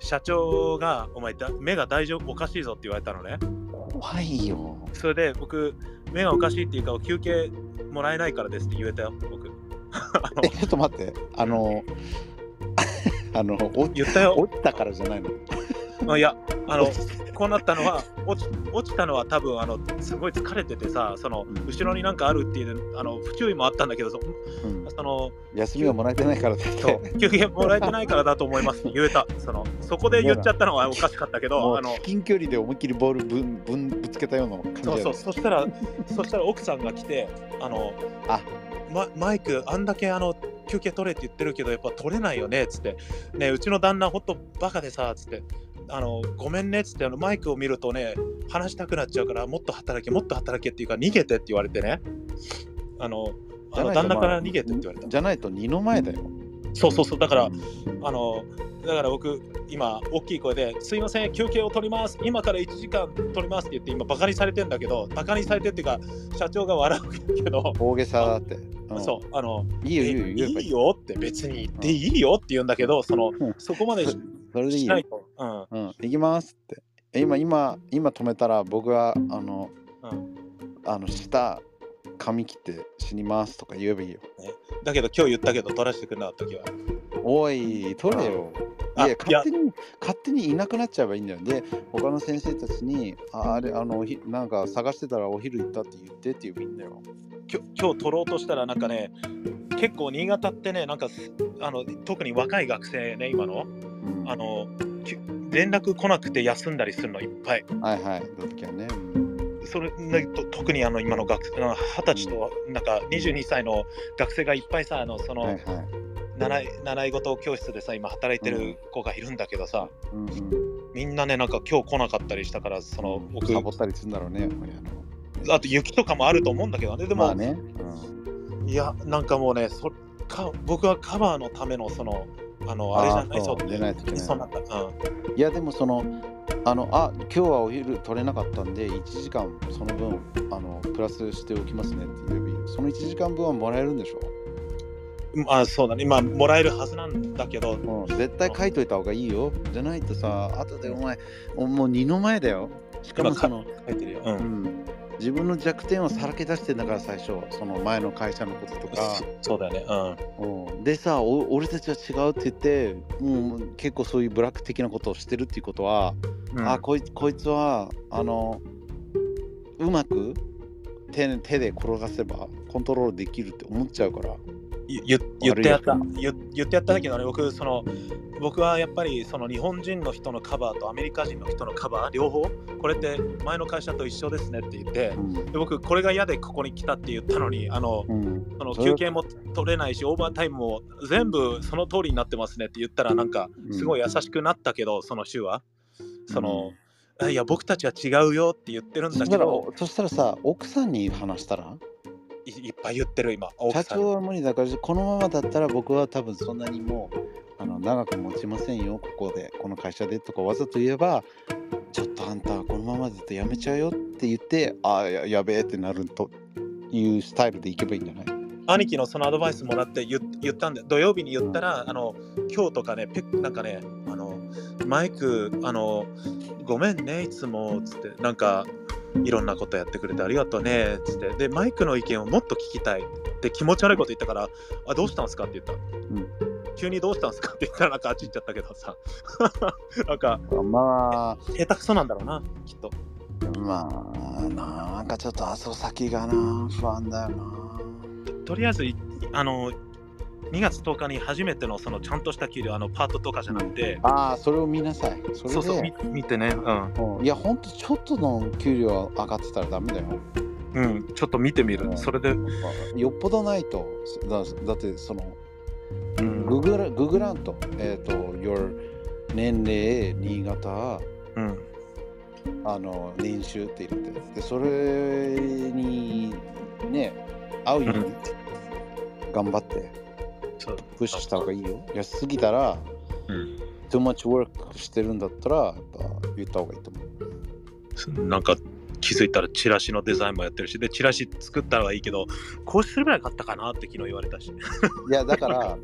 [0.02, 3.38] 社長が、お前だ、目が大丈夫、おかしいぞって言われたのね。
[3.72, 4.78] 怖いよ。
[4.94, 5.76] それで、僕、
[6.12, 7.52] 目がおかしいっていうか、休憩
[7.92, 9.52] もらえないからですって言えたよ、僕。
[10.44, 11.84] え、ちょっと待って、あの、
[13.34, 14.36] あの、お言ったよ。
[14.38, 15.30] 落ちたからじゃないの。
[16.08, 16.36] あいや、
[16.68, 16.88] あの、
[17.34, 24.20] こうなったのは、落ち落ちたのは多分、あの、すごい疲れててさ、その、後ろになんかあるっていう、あの、不注意もあったんだけど、そ
[25.04, 26.82] の、休みをもらえてないからだって。
[26.82, 28.84] そう休憩もらえてないからだと思います。
[28.94, 29.26] 言えた。
[29.38, 35.66] その、そこで言っちゃったのはおかしかったけもど、あの近距離で思いっきりボールぶんぶんぶつけたような感じそうそう、そしたら、
[36.06, 37.28] そしたら奥さんが来て、
[37.60, 37.94] あの、
[38.28, 38.42] あ。
[38.92, 40.36] ま、マイク、あんだけあの
[40.68, 42.98] 休憩取れって言ってるけど、やっぱ取れないよねっつって、
[43.34, 45.44] ね、うちの旦那、ほんとバカでさ、つって、
[45.90, 48.16] あのごめんねっつってあの、マイクを見るとね、
[48.50, 52.02] 話したくなっちゃうから、もっと働け、もっと働けっていうか、逃げてって言われてね、
[53.00, 53.32] あの、
[53.74, 55.08] あの旦那から逃げてって言われた。
[55.08, 56.20] じゃないと二の前だよ。
[56.74, 58.44] そうそうそう、だからう、んあの、
[58.86, 66.00] だから僕、今、大きい声で、すいません、休憩を取ります、今から1時間取りますって言って、今、バカにされてんだけど、バカにされてっていうか、
[66.38, 68.56] 社長が笑うけど、大げさだって。
[68.56, 70.70] うんそう、あの、いいよいいよいい。
[70.70, 74.18] よって別に言っていいよって言うんだけど、そのうんそこまでし
[74.52, 74.96] それでいいよ。
[75.38, 76.82] うんうん、行きますって。
[77.14, 79.70] え今今今止めたら僕はあの
[80.04, 80.36] うん、
[80.86, 81.62] あの舌
[82.18, 84.20] 髪切って死にますとか言えばいいよ。
[84.84, 86.64] だけど今日言ったけど取らせてくれなかった時は。
[87.24, 88.52] おい取れよ。
[88.98, 91.40] いや勝手に勝手にいなくなっちゃえばいいんだよ。
[91.44, 97.02] で他の先生たちにああれあのなんか探してたらお昼行ったって言ってって言えばいいんだよ。
[97.48, 99.12] きょ今日取ろうとしたらなんかね、
[99.78, 103.91] 結構新潟ってね、なんかすあの特に若い学生ね、今の、うん、
[104.26, 104.68] あの
[105.04, 105.16] き
[105.50, 107.66] 連絡来なくて休んだりするのいっぱい。
[107.82, 108.22] はいはい。
[108.40, 108.88] の時はね。
[109.16, 109.32] うん
[109.64, 113.86] それねと特にあの今の学あの二十歳となんか22歳の
[114.18, 115.66] 学生がいっぱいさ、あのその、はいはい。
[116.38, 124.50] 習い習い事教室でさ、今働いてる子がいるんだけどさ、うんうん、みんなね、なんか今日来なかったりしたから、その僕、サボったりするんだろうね。
[125.50, 127.58] あと雪とかもあると思うんだけどね、でも、まあね。
[128.66, 129.92] いや、なんかもうね、そ
[130.28, 132.26] か僕はカバーのための、その、
[132.68, 134.46] あの、あれじゃないそないといけないそうな。
[134.46, 135.32] うん。
[135.32, 136.04] うん、いやでもその
[136.64, 140.20] あのあ今日はお昼取れなかったんで1時間その分
[140.52, 144.20] あのプラスしておきますねっていいその1時間分はもらえるんでしょ？
[145.34, 146.04] まあ、そうだね。
[146.04, 149.54] 今、もらえるはずなんだけど、うん、絶対書いといた方がいいよ。
[149.72, 151.18] じゃないとさ、後でお前、
[151.56, 152.70] おもう二の前だよ。
[153.04, 154.22] しかもその、書いてるよ。
[154.26, 154.30] う。
[154.30, 154.86] うんん、
[155.20, 158.96] 自分の弱点をさらけ出してんだから最初、その前の会社のこととか。
[159.16, 159.86] そそうだよね。
[160.40, 160.76] うん。
[160.76, 166.14] うんでさお、俺たちは違うって言って、もう結構そういうブラック的なことをしてるっていうことは、
[166.56, 168.62] うんあこいこいつは、あの、
[169.80, 170.34] うまく
[171.12, 174.36] 手手で転がせばコントロールできるって思っちゃうから。
[174.96, 177.84] い言言ってやった言言ってやったんだけどね僕その
[178.40, 185.34] 僕はやっぱりその日本人の人のカバーとアメリカ人の人のカバー両方これって前の会社と一緒ですねって言ってうん。
[185.34, 188.46] で僕これが嫌でここに来たって言ったのにあのうん。
[188.58, 189.24] その休憩も
[189.54, 195.64] 取れないしオーバータイムも全部その通りになってますねって言ったらなんかすごい優しくなったけどその週は。
[196.28, 196.72] その、
[197.30, 199.74] いや僕たちは違うよって言ってるんだけど。
[199.76, 201.78] そしたらさ奥さんに話したら？
[202.46, 207.18] い いっぱい言ってる今奥社長は無理だからこのままだったら僕は多分そんなにもう
[207.60, 211.24] あの長く持ちませんよここでこの会社でとかわざと言えば
[211.92, 216.30] ちょっとあんたこのままだとやめちゃうよって言ってああややべえってなると
[216.92, 218.26] いうスタイルでいけばいいんじゃない？
[218.68, 222.16] 兄貴のそのアドバイスもらって言言ったんで土曜日に言ったらあの
[222.54, 224.38] 今日とかねペなんかねあの
[224.88, 226.06] マイクあの
[226.64, 228.66] ごめんねいつもつってなんか
[229.24, 231.30] いろんなことやってくれてありがとうねつって。
[231.30, 233.04] でマイクの意見をもっと聞きたい
[233.42, 234.50] で気持ち悪いこと言ったから
[234.88, 236.28] あどうしたんですかって言った、ん。
[236.76, 238.96] 急にどうしたんですかって言ったらなんかあっち行っちゃったけどさ。
[240.08, 242.90] なんかま下手くそなんだろうなきっと。
[243.58, 243.90] あま
[244.40, 247.82] あなんかちょっと後先がな不安だよな。
[248.26, 248.96] ととりあえずい
[249.34, 249.72] あの
[250.52, 254.00] 2月10日に初めてのそのちゃんとした給料あのパートとかじゃなくて。
[254.04, 255.22] ああそれを見なさい。
[255.34, 256.50] そそうそう見見てね。
[256.50, 257.18] うん。
[257.18, 257.26] うん。
[257.26, 260.08] いやほんとちょっとの給料上がってたらダメだよ。
[260.74, 261.88] うん、ちょっと見てみる。
[261.88, 261.98] うん。
[261.98, 262.34] それで、
[262.96, 263.86] よっぽどないと。
[264.28, 265.36] だだってその
[266.20, 267.56] うん、ググラググらんと。
[267.78, 268.78] えっ、と your
[269.34, 271.02] 年齢新潟。
[271.36, 271.58] うん、
[272.66, 274.36] あの年収って言って。
[274.36, 276.34] でそれに
[276.90, 277.14] ね
[277.64, 278.06] 合うように
[279.32, 280.01] 頑張って
[280.66, 281.86] プッシュした方がいいよ。
[281.94, 282.78] 安すぎたら
[283.28, 283.58] うん、
[283.90, 285.76] too much work してるんだったらやっ
[286.22, 287.00] ぱ言った方がいいと思
[288.20, 288.28] う。
[288.28, 288.56] なんか
[289.00, 292.26] 気づいたらチラシのデザインもやってるし、で、チラシ作ったらはいいけど、
[292.66, 294.52] こうすればよかったかなって昨日言われたし。
[294.52, 295.78] いやだから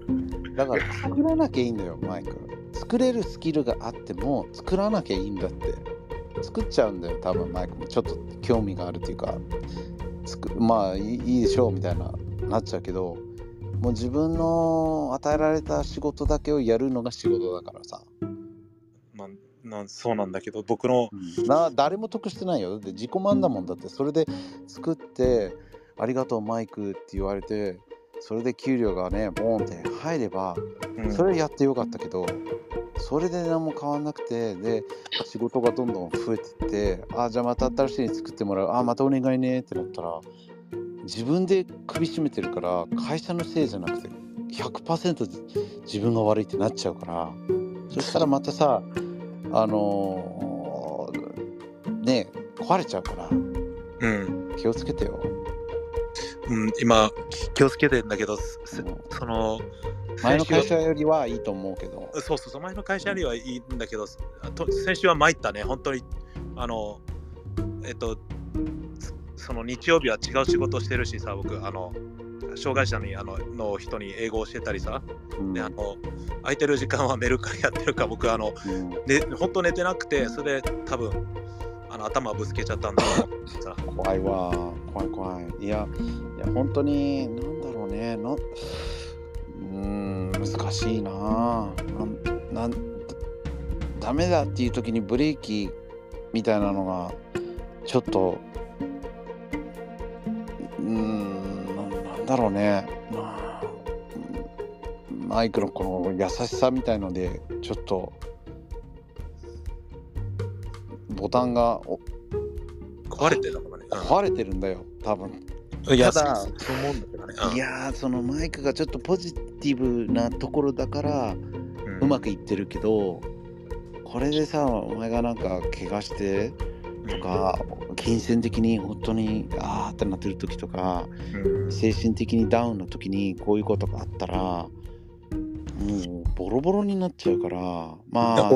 [0.55, 2.35] だから作らなきゃいいんだよマイク
[2.73, 5.97] 作れるスキルがあっても作らなきゃいいんだって。
[6.43, 9.35] 作っちゃうんだよ多分マイクもちょっと興味があるっていうか
[10.23, 12.13] つくまあいいいいでしょうみたいな
[12.47, 13.17] なっちゃうけど
[13.79, 18.01] もう自分の与えられた仕事だけをやるのが仕事だからさ、
[19.13, 19.27] まあ、
[19.63, 21.09] なんそうなんだけど、僕の、
[21.45, 22.71] な誰も得してないよ。
[22.71, 23.89] だって自己満だもんだって。
[23.89, 24.25] それで
[24.67, 25.53] 作って
[25.97, 27.79] ありがとうマイクって言われて
[28.19, 30.55] それで給料がねボーンって入れば
[30.97, 31.11] うん。
[31.13, 32.25] それやってよかったけど、
[32.97, 34.83] それで何も変わんなくて、で、
[35.25, 40.19] 仕事がどんどん増えてって、あ、じゃあまた新しいの作ってもらう、あ、またお願いねってなったら、
[41.07, 44.09] 自分で首絞めてるから、会社のせいじゃなくて、
[44.51, 47.31] 100%自分が悪いってなっちゃうから、
[47.89, 48.81] そしたらまたさ、
[49.53, 55.17] あのーね、壊れちゃうから、うん、気をつけてよ。
[56.49, 59.61] うん、今、き気をつけてんだけど、その、
[60.21, 66.03] 前の会社よりはいいと思うけど、そうそう前の会社よりはいいんだけど、先週は参ったね、本当に、
[66.57, 66.99] あの、
[67.85, 68.17] えっと、
[69.47, 71.93] その日曜日は違う仕事をしてるしさ、僕、あの、
[72.57, 75.01] 障害者にあのの人に英語を教えたりさ、
[75.39, 75.53] うん。
[75.53, 75.95] であの
[76.41, 78.89] 空いてる時間はメルカリやってるから、僕、あの、うん。
[78.89, 81.25] ね、本当寝てなくて、それで多分
[81.89, 84.51] あの頭ぶつけちゃったんださ、 怖いわ。
[84.93, 85.65] 怖い怖い。
[85.65, 85.87] いや
[86.37, 88.17] いや本当になんだろうね。
[88.17, 91.11] なうーん難しいな。
[91.11, 92.73] なんなん
[94.01, 95.69] ダメだっていう時にブレーキ
[96.33, 97.13] みたいなのが
[97.85, 98.39] ちょっと
[100.87, 103.63] うーんななんだろうねまあ
[105.11, 108.13] マイクのこの優しさみたいのでちょっと
[111.09, 111.99] ボタンがお
[113.09, 113.85] 壊れてたからね。
[113.89, 115.31] 壊れてるんだよ多分
[115.87, 117.35] うん、いや、ただそうそう思うんだけどね。
[117.49, 123.21] うんいやーそのマイクがちょっとポジティブなところだからうんうまくいってるけど、
[124.05, 126.53] これでさお前がなんか怪我して
[127.07, 127.59] とか
[127.95, 134.69] 金銭的に本当にあーってなってる時とかうん精神的にダウンの時にこういうことがあったらも
[135.79, 137.59] うボロボロになっちゃうから
[138.09, 138.51] まあ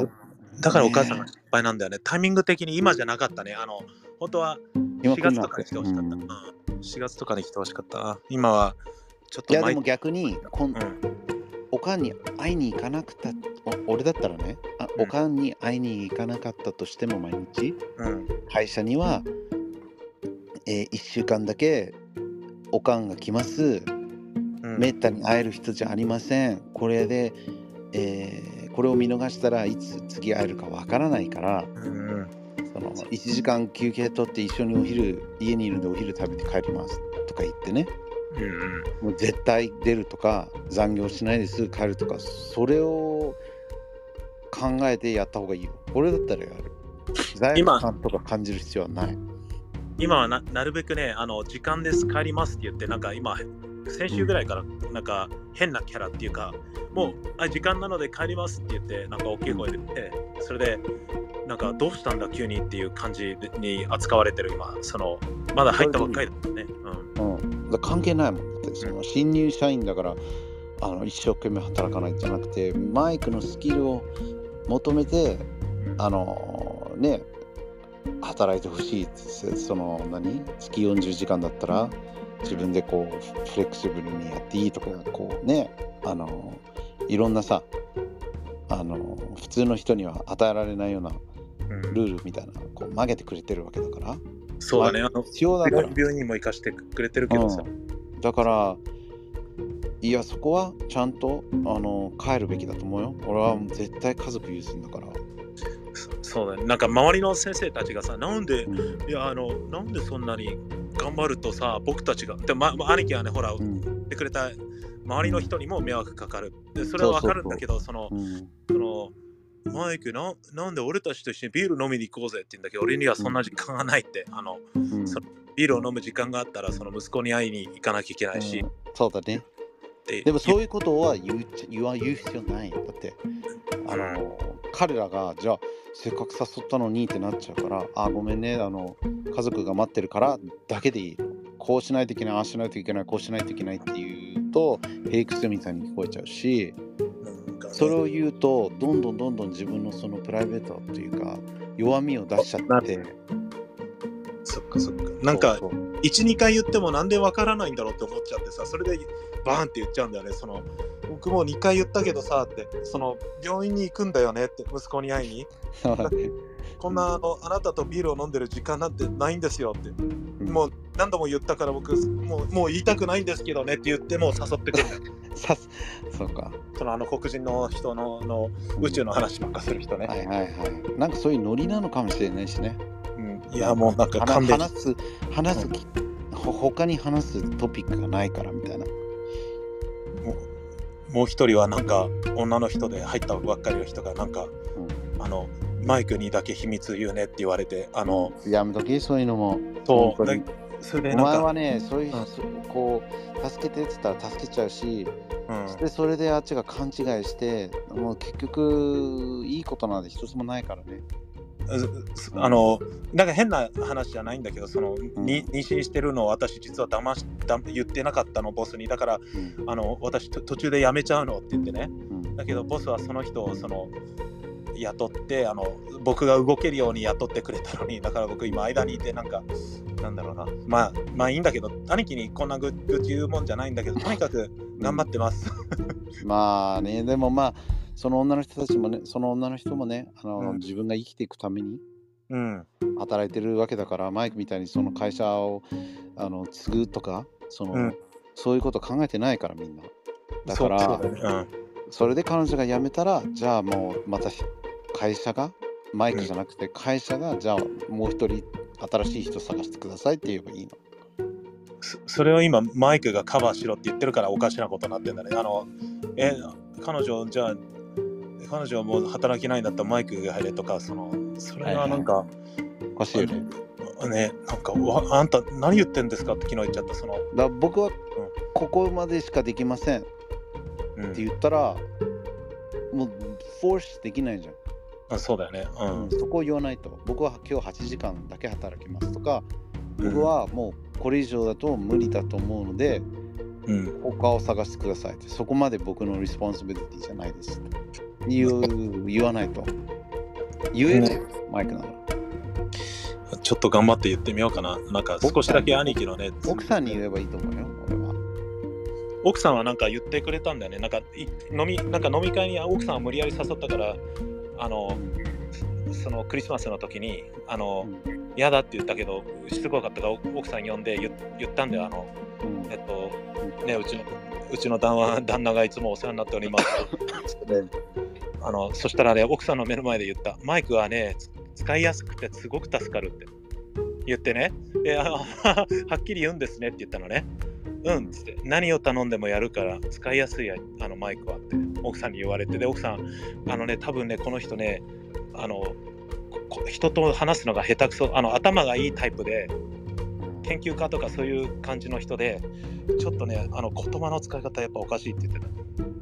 [0.60, 1.98] だからお母さんが心配なんだよね。
[2.04, 3.54] タイミング的に今じゃなかったね。
[3.54, 3.82] あの、
[4.20, 6.04] 本当は4今来んな月とかに来てほしかった。
[6.04, 6.28] ううんん、
[6.82, 8.20] 4月とかに来てほしかった。
[8.30, 8.76] 今は
[9.32, 11.41] ちょっいやでも逆にこんうんお
[11.82, 13.30] かんに会いに行かなくた
[13.88, 15.04] お俺だったらねあうん。
[15.04, 18.28] おかんに会いに行かなかったとしても毎日うん。
[18.52, 19.24] 会社には、
[20.66, 21.94] え1週間だけ
[22.72, 23.84] おかんが来ます。
[23.86, 24.78] うん。
[24.80, 26.62] めったに会える人じゃありません。
[26.74, 27.34] これで、
[27.94, 32.28] えーこれを見逃したらいつ次会えるかわからないからうん
[32.74, 37.88] その1時間休憩取って一緒にお昼家にいるんでお昼食べて帰りますとか言ってね
[39.02, 43.36] もう絶対出るとか残業しないですぐ帰るとかそれを
[44.52, 45.72] 考えてやった方がいいよ。
[45.94, 46.72] 俺だったらやる。
[47.36, 49.18] 罪悪感とか感じる必要はない。
[49.98, 53.38] 今はななるべくね、あの時間です、帰りますって言って、なんか今、
[53.88, 56.54] 先週ぐらいからなんか変なキャラっていうか、
[56.94, 60.12] もうあ時間なので帰りますって言って、なんか大きい声で言って、
[60.42, 60.80] それで、
[61.48, 65.20] なんかどうしたんだ急にっていう感じに扱われてる今、その
[65.56, 66.66] まだ入ったばっかりだもんね。
[66.84, 67.01] うん
[67.80, 70.16] 関係ないもんだってその新入社員だから
[70.82, 74.04] あの一生懸命働かないんじゃなくてマイクのスキルを
[74.68, 75.38] 求めて
[75.98, 77.24] あのね
[78.22, 80.44] 働いてほしいってその何？
[80.60, 81.90] 月40時間だったら
[82.42, 85.70] 自分でこうフレキシブルにやっていいとかこうね
[86.04, 86.58] あの
[87.08, 87.62] いろんなさ
[88.70, 91.12] あの普通の人には与えられないような
[91.70, 91.82] うん。
[91.94, 94.18] ルールみたいなこう曲げてくれてるわけだから
[94.62, 95.90] そうだね、あの必要だから。
[95.90, 97.64] 病院にも行かせてくれてるけどさ。
[98.22, 98.78] だから
[100.02, 103.16] いやそこはちゃんとあの帰るべきだと思うよ。
[103.28, 105.08] 俺は絶対家族優先だから、
[105.94, 109.10] そそうだね、なんか周りの先生たちがさ、なんで、うん。
[109.10, 110.58] いや、あの、なんでそんなに
[110.98, 113.82] 頑張るとさ、僕たちが、でま、ま兄貴はね、ほら、うん。
[113.82, 114.50] 言ってくれた
[115.06, 116.54] 周りの人にも迷惑かかる。
[116.74, 118.50] でそれはわかるんだけど、その、うん。
[118.68, 119.10] その、
[119.66, 125.08] マイクな、なんで俺たちと一緒にビール飲みに行こうぜって言うんだけど、俺にはそんな時間がないって、あの、うん。
[125.08, 125.20] そ
[125.56, 128.72] ビールを飲む時間があったら、その息子に会いに行かなきゃいけないし、うん。
[128.94, 129.44] そうだね。
[130.02, 132.70] ってでもそういうことは言う言わ言う必要ない。
[132.70, 133.14] よだって
[133.88, 134.38] あの
[134.74, 135.60] 彼らがじゃあ
[135.94, 138.98] せっかく誘ったのにってなっちゃうからあごめんねあの
[139.34, 141.18] 家族が待ってるからだけでいい
[141.58, 146.74] こうしないといけないああしないといけないこうしないといけないって言うとヘイクスみたいに聞こえちゃうし。
[146.78, 147.41] なん
[147.72, 151.38] それを言うとどんどんどんどん自分のそのプライベートっていうか
[151.78, 153.00] 弱みを出しちゃって
[154.44, 155.04] そっかそっか。
[155.22, 159.06] なんか、そうそう1、2回言ってもなんでわからないんだろうって思っちゃってさ、それで
[159.46, 160.34] バーンって言っちゃうんだよね。
[160.34, 160.62] その
[161.10, 165.48] 僕も2回言ったけどさって、その病院に行くんだよねって、息子に会いに。
[166.82, 169.90] こんなあのあなたとビールを飲んでる時間なんてないんですよって。
[169.90, 170.50] うん。
[170.52, 174.86] もう何度も言ったから僕もう、もう言いたくないんですけどねって言ってもう誘ってくる。
[175.38, 175.70] さす
[176.18, 176.52] そうか。
[176.76, 178.50] そのあの黒人の人のの
[178.82, 180.08] 宇宙の話ばっかする人ね。
[180.08, 180.50] はいはいはい。
[180.98, 182.76] なんかそういうノリなのかもしれないしね。
[183.16, 183.22] う
[183.54, 184.96] ん、いやもうなんか話す
[185.30, 185.86] 話すき
[186.34, 188.86] ほ他に話すトピックがないからみたいな。
[188.86, 190.34] も
[191.12, 194.48] うもう一人はなんか女の人で入ったばっかりの人がなんか、
[195.20, 195.48] あの
[195.86, 199.60] マイクにだけ秘密言うねって言われてあのやめときそういうのも。
[199.86, 200.26] そう
[200.82, 205.08] それでお前はねそういう、うんそこう助けてって言ったら助けちゃうし、
[205.48, 205.78] うん。
[205.78, 211.02] でそれであっちが勘違いしてもう結局いいことなんて一つもないからね。
[211.68, 212.80] うあの
[213.14, 218.88] なんか変な話じゃないんだけどその、に妊娠してるのを私実は騙しだ言ってなかったのボスに。
[218.88, 219.20] だから
[219.60, 219.70] うん。
[219.70, 221.90] あの私と途中で辞めちゃうのって言ってね。
[221.90, 222.36] うん。
[222.36, 223.88] だけどボスはその人をその
[224.82, 229.44] 雇ってあの僕が動けるように雇ってくれたのにだから僕今間にいてなんか
[230.02, 230.46] なんだろうな。
[230.68, 235.52] まあまあいいんだけど兄貴にこんなぐ愚痴言うもんじゃないんだけどとにかく頑張ってます。
[236.26, 237.54] まあねでもまあ
[237.96, 240.60] その女の人たちもねその女の人もねあの、うん。
[240.60, 241.80] 自分が生きていくために
[242.30, 242.68] うん。
[242.98, 245.64] 働いてるわけだからマイクみたいにその会社を
[246.16, 247.96] あの継ぐとかその、うん。
[248.34, 249.84] そういうこと考えてないからみんな。
[250.46, 251.48] だからそうそうだね
[251.92, 254.30] それで彼女が辞めたらじゃあもうまた
[254.94, 255.52] 会社が
[255.94, 257.58] マイクじゃなくて会社がじゃあ
[257.90, 258.44] もう一人
[258.92, 260.72] 新しい人探してくださいって言えばいいの。
[261.82, 265.36] そそれを今マイクがカバーしろって言ってるからおかしなことになってんだね。
[265.36, 265.68] あの
[266.16, 266.34] え
[266.84, 267.56] 彼女じゃあ
[268.50, 272.26] 彼女はもう働けないんだったらマイクが入れとかそのそれがなんか、
[272.94, 273.44] おかしいよね。
[274.10, 277.90] ねなんかわあんた何言ってんですかって昨日言っちゃったその、だ僕は
[278.54, 280.04] ここまでしかできませんん
[281.14, 281.76] て言ったら
[282.94, 283.12] もう
[283.62, 284.54] フォースできないじゃん
[285.12, 285.68] あそうだよね。
[285.80, 286.04] うん。
[286.04, 286.12] うん。
[286.12, 287.00] そこを言わないと。
[287.06, 289.44] 僕は今日8時間だけ働きますとか
[289.98, 290.14] うん。
[290.14, 293.02] 僕はもうこれ以上だと無理だと思うので
[293.68, 294.02] うん。
[294.02, 295.28] 他を探してくださいって。
[295.28, 297.62] そこまで僕の responsibility じゃないです
[298.28, 299.64] 言う言わないと。
[300.74, 302.02] 言えないよ、マイクなら。
[303.42, 304.78] ちょっと頑張って言ってみようかな。
[304.92, 308.14] なんか少しだけ兄貴のね、奥さんに言えばいいと思うよ俺は。
[309.24, 310.78] 奥さんはなんか言ってくれたんだよね。
[310.78, 313.96] なんかい飲みなんか飲み会に奥さんを無理やり誘ったから、
[314.62, 314.96] あの
[315.92, 318.22] そのクリスマスの時にあのうん。
[318.38, 321.86] 嫌だって言ったけどしつこかったから奥さん呼んで言言ったんだよ。
[321.88, 322.08] あの
[322.44, 322.72] うん。
[322.72, 324.04] えっとねうちの
[324.52, 326.66] うちの旦那旦那がいつもお世話になっております。
[327.48, 327.70] う ん
[328.44, 330.38] あのそしたらね奥さんの目の前で言った。
[330.44, 333.26] マイクはねつ使いやすくてすごく助かるって。
[334.06, 334.54] 言ってね。
[334.84, 337.26] であの はっきり言うんですねって言ったのね。
[337.84, 338.38] うんっつって。
[338.46, 343.00] 何を頼んでもやるから使いやすいやあのマイクはって奥さんに言われてで奥さん
[343.48, 344.82] あのね多分ねこの人ね
[345.34, 345.74] あの
[346.50, 349.48] こ人と話すのが下手くそあの頭がいいタイプで
[350.44, 352.42] 研究家とかそういう感じの人で
[353.00, 355.48] ちょっとねあの言葉の使い方やっぱおかしいって言ってた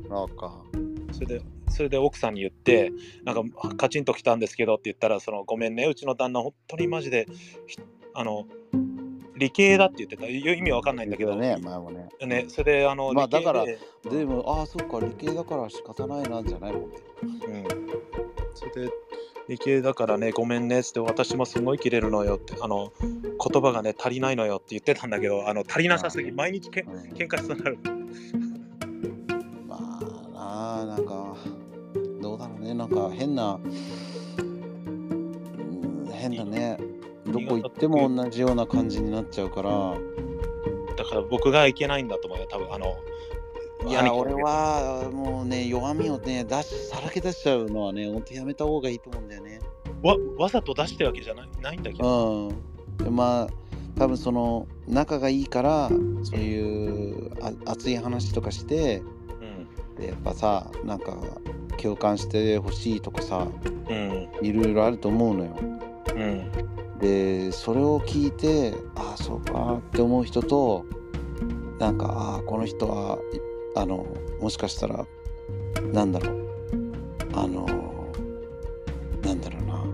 [0.10, 0.64] そうか。
[1.12, 2.92] それでそれで奥さんに言って
[3.24, 7.28] なんかカチンときたんですけどって言ったらそのごめんねうちの旦那本当にマジで
[7.68, 7.78] ひ
[8.14, 8.46] あの
[9.40, 10.26] 理系だって言ってた。
[10.28, 11.36] い意味わかんないんだけど。
[11.36, 12.10] ね、前もね。
[12.26, 13.78] ね、それであの、まあだからで
[14.26, 16.98] も、ああ、そっか、理系だから仕方ないなんじゃないもんね。
[17.24, 17.66] うん、
[18.54, 18.92] それで
[19.50, 26.36] 理系だからねごめんねっつって私もすごい切れるのよってあの言葉がね足りないのよって言ってたんだけどあの足りなさすぎうん。
[26.36, 27.02] 毎日けんうん。
[27.14, 27.80] 喧嘩しそうになる。
[29.68, 31.36] まあなあ、なんか、
[32.22, 33.60] どうだろうね、なんか変な、う
[34.42, 36.78] ん変だね。
[37.32, 39.96] どこ行っても同じような感じになっちゃうから、
[40.98, 42.74] だから僕がいけないんだと思うよ多分。
[42.74, 42.98] あの
[43.88, 49.62] いや、俺はもうね、弱みをね、出し、さらけ出しちゃうのはね、ほんとやめた方がいいと思うんだよね。
[50.04, 52.98] わわざと出してるわけじゃないないんだけど、うん。
[52.98, 53.48] でまあ、
[53.98, 55.90] 多分その、仲がいいから、
[56.24, 59.02] そういうあ熱い話とかして、
[59.42, 59.96] うん。
[59.96, 61.16] でやっぱさ、なんか、
[61.82, 63.48] 共感してほしいとかさ、
[63.90, 64.30] うん。
[64.42, 65.56] いろいろあると思うのよ。
[66.16, 66.52] うん
[67.00, 70.86] でそれを聞いてああそうかって思う人と
[71.80, 73.18] なんかああこの人は
[73.76, 74.06] いあの
[74.42, 75.06] もしかしたら
[75.94, 76.50] なんだろう
[77.34, 77.66] あの
[79.24, 79.86] なんだろうな。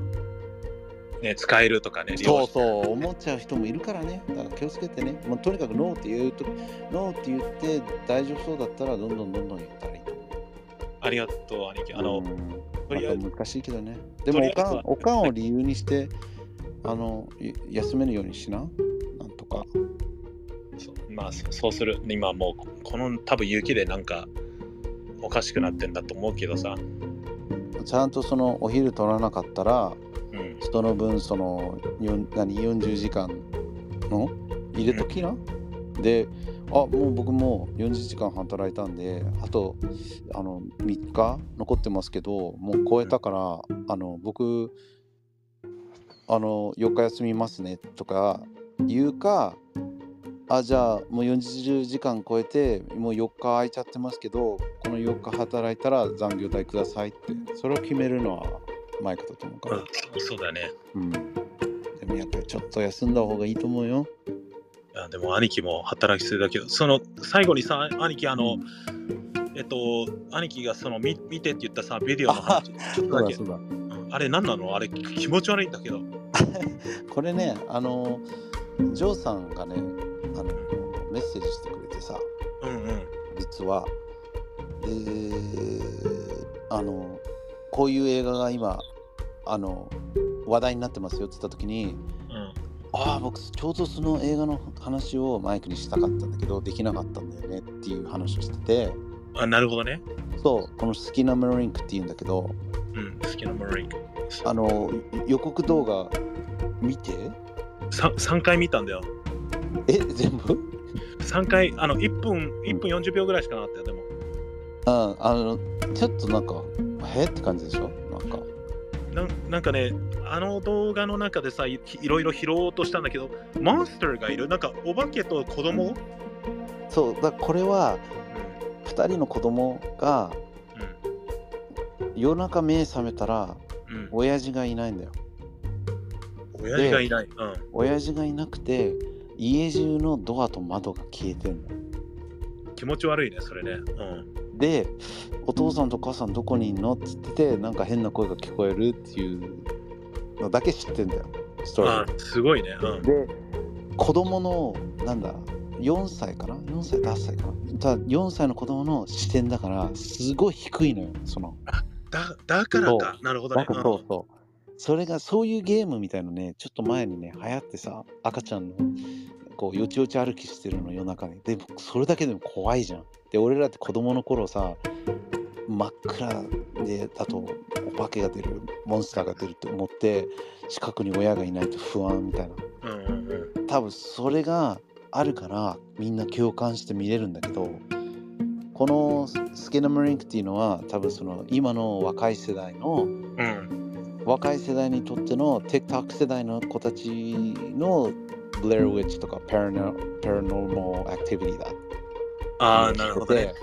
[1.21, 4.23] ね使えるとかね利そう用そう思っちゃう人もいるからね。
[4.29, 5.21] だから気をつけてね。
[5.27, 6.45] もうとにかくノーって言うと
[6.91, 10.25] ノーって言って大丈夫そうだったらどんどんどんどん言ったらいいと思う。
[11.01, 11.93] ありがとう兄貴。
[11.93, 12.25] あの、うん。
[12.87, 13.97] とりあえず難しいけどね。
[14.23, 16.09] でもおかんおかんを理由にして
[16.87, 18.59] あのい休めるようにしな？
[19.19, 19.65] なんとか。
[20.77, 20.95] そう。
[21.11, 21.99] まあそそうする。
[22.07, 24.27] 今もうここの多分雪でなんか
[25.21, 26.75] おかしくなってんだと思うけどさ、
[27.85, 29.93] ちゃんとそのお昼取らなかったら
[30.35, 31.79] うん、その分その
[32.35, 33.29] 何40時間
[34.09, 34.29] の
[34.73, 35.33] 入れときな、
[36.01, 36.27] で
[36.69, 39.75] あもう僕も40時間働いたんであと
[40.33, 44.73] あの3日残ってますけどもう超えたからあの僕
[46.27, 48.41] あの4日休みますねとか
[48.79, 49.55] 言うか
[50.47, 58.59] あじゃあもう40時間超えてもう4日空いちゃってますけどこの4日働いたら残業代くださいってそれを決めるのは
[59.01, 59.85] マイクだと思うから、うん
[60.17, 60.71] そうだね。
[60.93, 61.19] うん、で
[62.07, 64.07] もやっぱりちょっと休んだ方がいいと思うよ。
[64.93, 68.57] いやでも兄貴も働きすぎだけどその最後にさ兄貴あの、
[69.55, 69.77] えっと
[70.31, 73.33] 兄貴がその見見てって言ったさビデオの話ちょっとだけ。
[73.33, 73.84] そうだうん
[74.15, 74.73] あれ何なの？
[74.73, 75.99] あれ気持ち悪いんだけど。
[77.13, 78.19] これねあの
[78.93, 79.75] ジョーさんがね
[80.35, 80.45] あの
[81.11, 82.17] メッセージしてくれてさ。
[82.63, 83.01] うんうん。
[83.37, 83.85] 実は。
[84.85, 85.81] で
[86.69, 87.19] あの
[87.71, 88.79] こういう映画が今
[89.45, 89.89] あの
[90.45, 91.97] 話題になってますよって言った時に
[92.29, 92.53] うん。
[92.93, 98.93] ああ僕ちょうどその映画の話をマイクにしたかったんだけどできなかったんだよねっていう話をしてて。
[99.35, 100.01] あなるほどね。
[100.41, 102.49] そうこの「好きなムリンク」っていうんだけど
[102.95, 103.95] うん好きなマリンク
[104.45, 104.91] あの
[105.27, 106.09] 予告動画
[106.81, 107.11] 見て
[107.91, 109.01] ？3, 3回見たんだよ。
[109.87, 110.57] え全部
[111.19, 113.99] ？3回あの1分1分40秒ぐらいしかなかったよでも。
[113.99, 115.59] うんあの
[115.93, 116.61] ちょっとなんか
[117.07, 117.89] へって感じでしょ？
[118.11, 118.39] なんか。
[119.13, 119.93] なんなんかね
[120.29, 123.29] あの動画の中でさいいろいろ拾おうとしたんだけど
[123.61, 124.47] モンスターがいる？
[124.47, 125.93] なんかお化けと子供、うん。
[126.89, 127.97] そうだこれは
[128.85, 130.31] 2人の子供が
[132.15, 133.55] 夜中目覚めたら
[133.89, 133.95] うん。
[133.95, 135.11] うん、親父がいないんだよ。
[136.53, 138.93] 親父がいない、うん、親父がいなくて
[139.37, 141.61] 家中のドアと窓が消えてるの。
[142.75, 144.87] 気持ち悪いねそれね、うん、で
[145.45, 146.93] お父さんとお母さんどこにいんの？
[146.93, 149.63] って言っててなんか変な声が聞こえるっていう
[150.41, 151.25] のだけ知ってんだよ。
[151.63, 152.15] ストーリー。
[152.15, 153.27] あすごいね、うん、で
[153.95, 154.75] 子供の
[155.05, 155.33] なんだ
[155.79, 157.79] 4歳かな？4歳か8歳かな？
[157.79, 161.55] ただ4歳の子供の視点だからすごい低いのよその
[162.15, 163.17] だだからか。
[163.21, 163.59] なるほどね。
[163.59, 164.33] なんかそうそう。
[164.77, 168.75] それがそういうゲームみたいのねちょっと前にね流行ってさ赤ちゃんの
[169.55, 171.39] こうよちよち歩きしてるの夜中に。
[171.43, 173.03] でもそれだけでも怖いじゃん。
[173.31, 174.75] で俺らって子供の頃さ
[175.67, 176.45] 真っ暗
[176.85, 177.45] であと
[177.87, 180.27] お化けが出るモンスターが出るって思って
[180.69, 182.55] 近くに親がいないと不安みたいな。
[183.67, 184.79] 多分それが
[185.11, 187.69] あるからみんな共感して見れるんだけど
[188.75, 197.07] このスケナムリンクっていうのは多分その今の若い世代のうん若い世代にとっての TikTok 世代の子たち
[197.77, 198.11] の
[198.61, 201.67] Blair Witch とか Parano- Paranormal Activity だ。
[202.59, 203.53] ああ、なるほどね。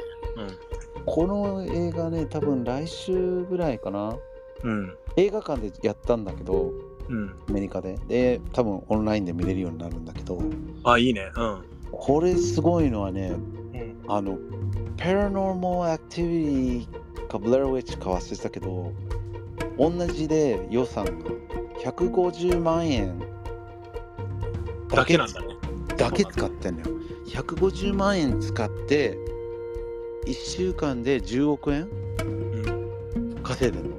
[1.05, 4.17] この映画ね、多分来週ぐらいかな。
[4.63, 4.95] うん。
[5.17, 6.71] 映画館でやったんだけど、
[7.09, 7.35] うん。
[7.49, 7.99] アメリカで。
[8.07, 10.39] で、多分オンラインで見れるようになるんだけど、
[10.85, 11.29] あ、いいね。
[11.37, 11.65] うん。
[11.91, 13.33] これすごいのはね、
[13.75, 13.97] うん。
[14.07, 14.39] あの、
[14.97, 16.87] Paranormal Activity
[17.29, 18.93] か Blair Witch か忘れてたけど、
[19.79, 21.13] 同じで予算が
[21.83, 23.21] 150万円
[24.89, 25.57] だけなんだね。
[25.97, 26.87] だけ使ってんのよ。
[27.27, 29.17] 150万円使って、
[30.27, 31.89] 1週間で10億円
[32.25, 32.25] う
[33.31, 33.35] ん。
[33.43, 33.97] 稼いでんの。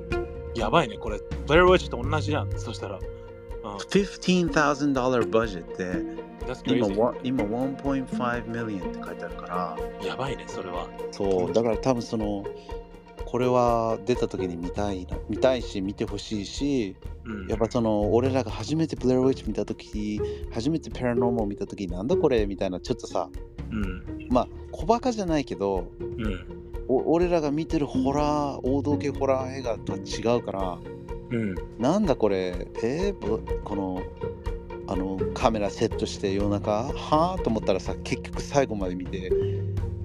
[0.56, 1.20] やばいね、これ。
[1.48, 2.52] ブレアウェッジと同じじゃん。
[2.58, 3.00] そしたら。
[3.00, 3.76] うん。
[3.78, 6.24] $15,000 バジェットで、
[6.66, 6.88] 今
[7.24, 10.88] 今1.5 million って書いてあるから、やばいね、それは。
[11.12, 12.44] そう、だから多分その、
[13.26, 17.48] これは出た時に見たいな、見たいし、見てほしいし、うん。
[17.48, 20.22] やっぱその、俺らが初めてブレアウィッチ見た時、
[20.52, 23.30] 初めてパラノーマル見た時、なんだこれみたいな、ちょっとさ、
[23.72, 24.28] うん。
[24.30, 26.64] まあ、小バカじゃないけど、うん。
[26.88, 30.80] お俺らが見てるホラー、王道系ホラー映画とは違うから、
[31.32, 31.56] うん。
[31.80, 34.04] なんだこれ、えーぶこの、
[34.88, 39.32] あの、カメラセットして夜中、はあと思ったらさ、結局最後まで見て、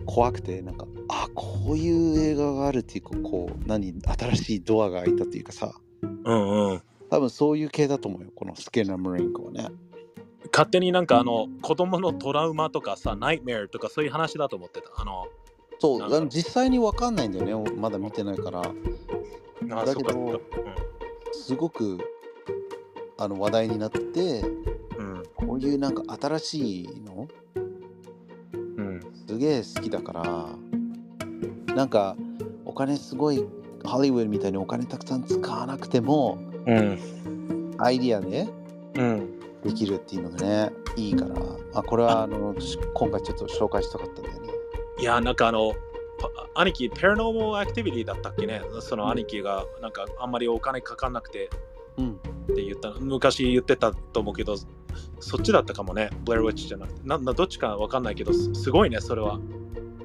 [0.06, 6.82] 怖くて、なんか、あ、こういう映画があるっていうか、こう、何、新しいドアが開いたっていうかさ、うんうん。
[7.10, 9.68] 多分そういう系だと思うよ、このスケナムリンクはね。
[10.52, 14.90] 勝手になんかあの子供のトラウマとかさ、ナイトメアとかそういう話だと思ってた。
[14.96, 15.28] あの、
[15.78, 20.40] そう、あの実際にわかんないんだよね、まだ見てないから、あだけど。
[21.32, 21.98] すごく
[23.18, 24.42] あの話題になって、
[24.96, 25.22] うん。
[25.34, 27.28] こういうなんか新しいの？
[28.76, 29.00] うん。
[29.26, 32.16] すげえ好きだから、なんか
[32.64, 33.44] お金すごい、
[33.84, 37.74] ハリウッドみたいにお金たくさん使わなくても、うん。
[37.78, 38.48] アイディアで
[38.94, 39.40] うん。
[39.64, 44.48] できるっていうのがね、いいから、まあ、これはあのし今回ちょっと紹介したかったんだよね。
[45.00, 45.74] いや、なんかあの、
[46.54, 48.62] パ兄貴、パラノーマルアクティビティだったっけね？
[48.80, 51.50] その兄貴がなんかあんまりお金かかんなくてうん。
[51.98, 54.56] って言った昔言ってたと思うけど、
[55.20, 57.00] そっちだったかもね、ブレアウィッチじゃなくて。
[57.06, 59.38] ななどっちかわかんないけど、すすごいね、それは。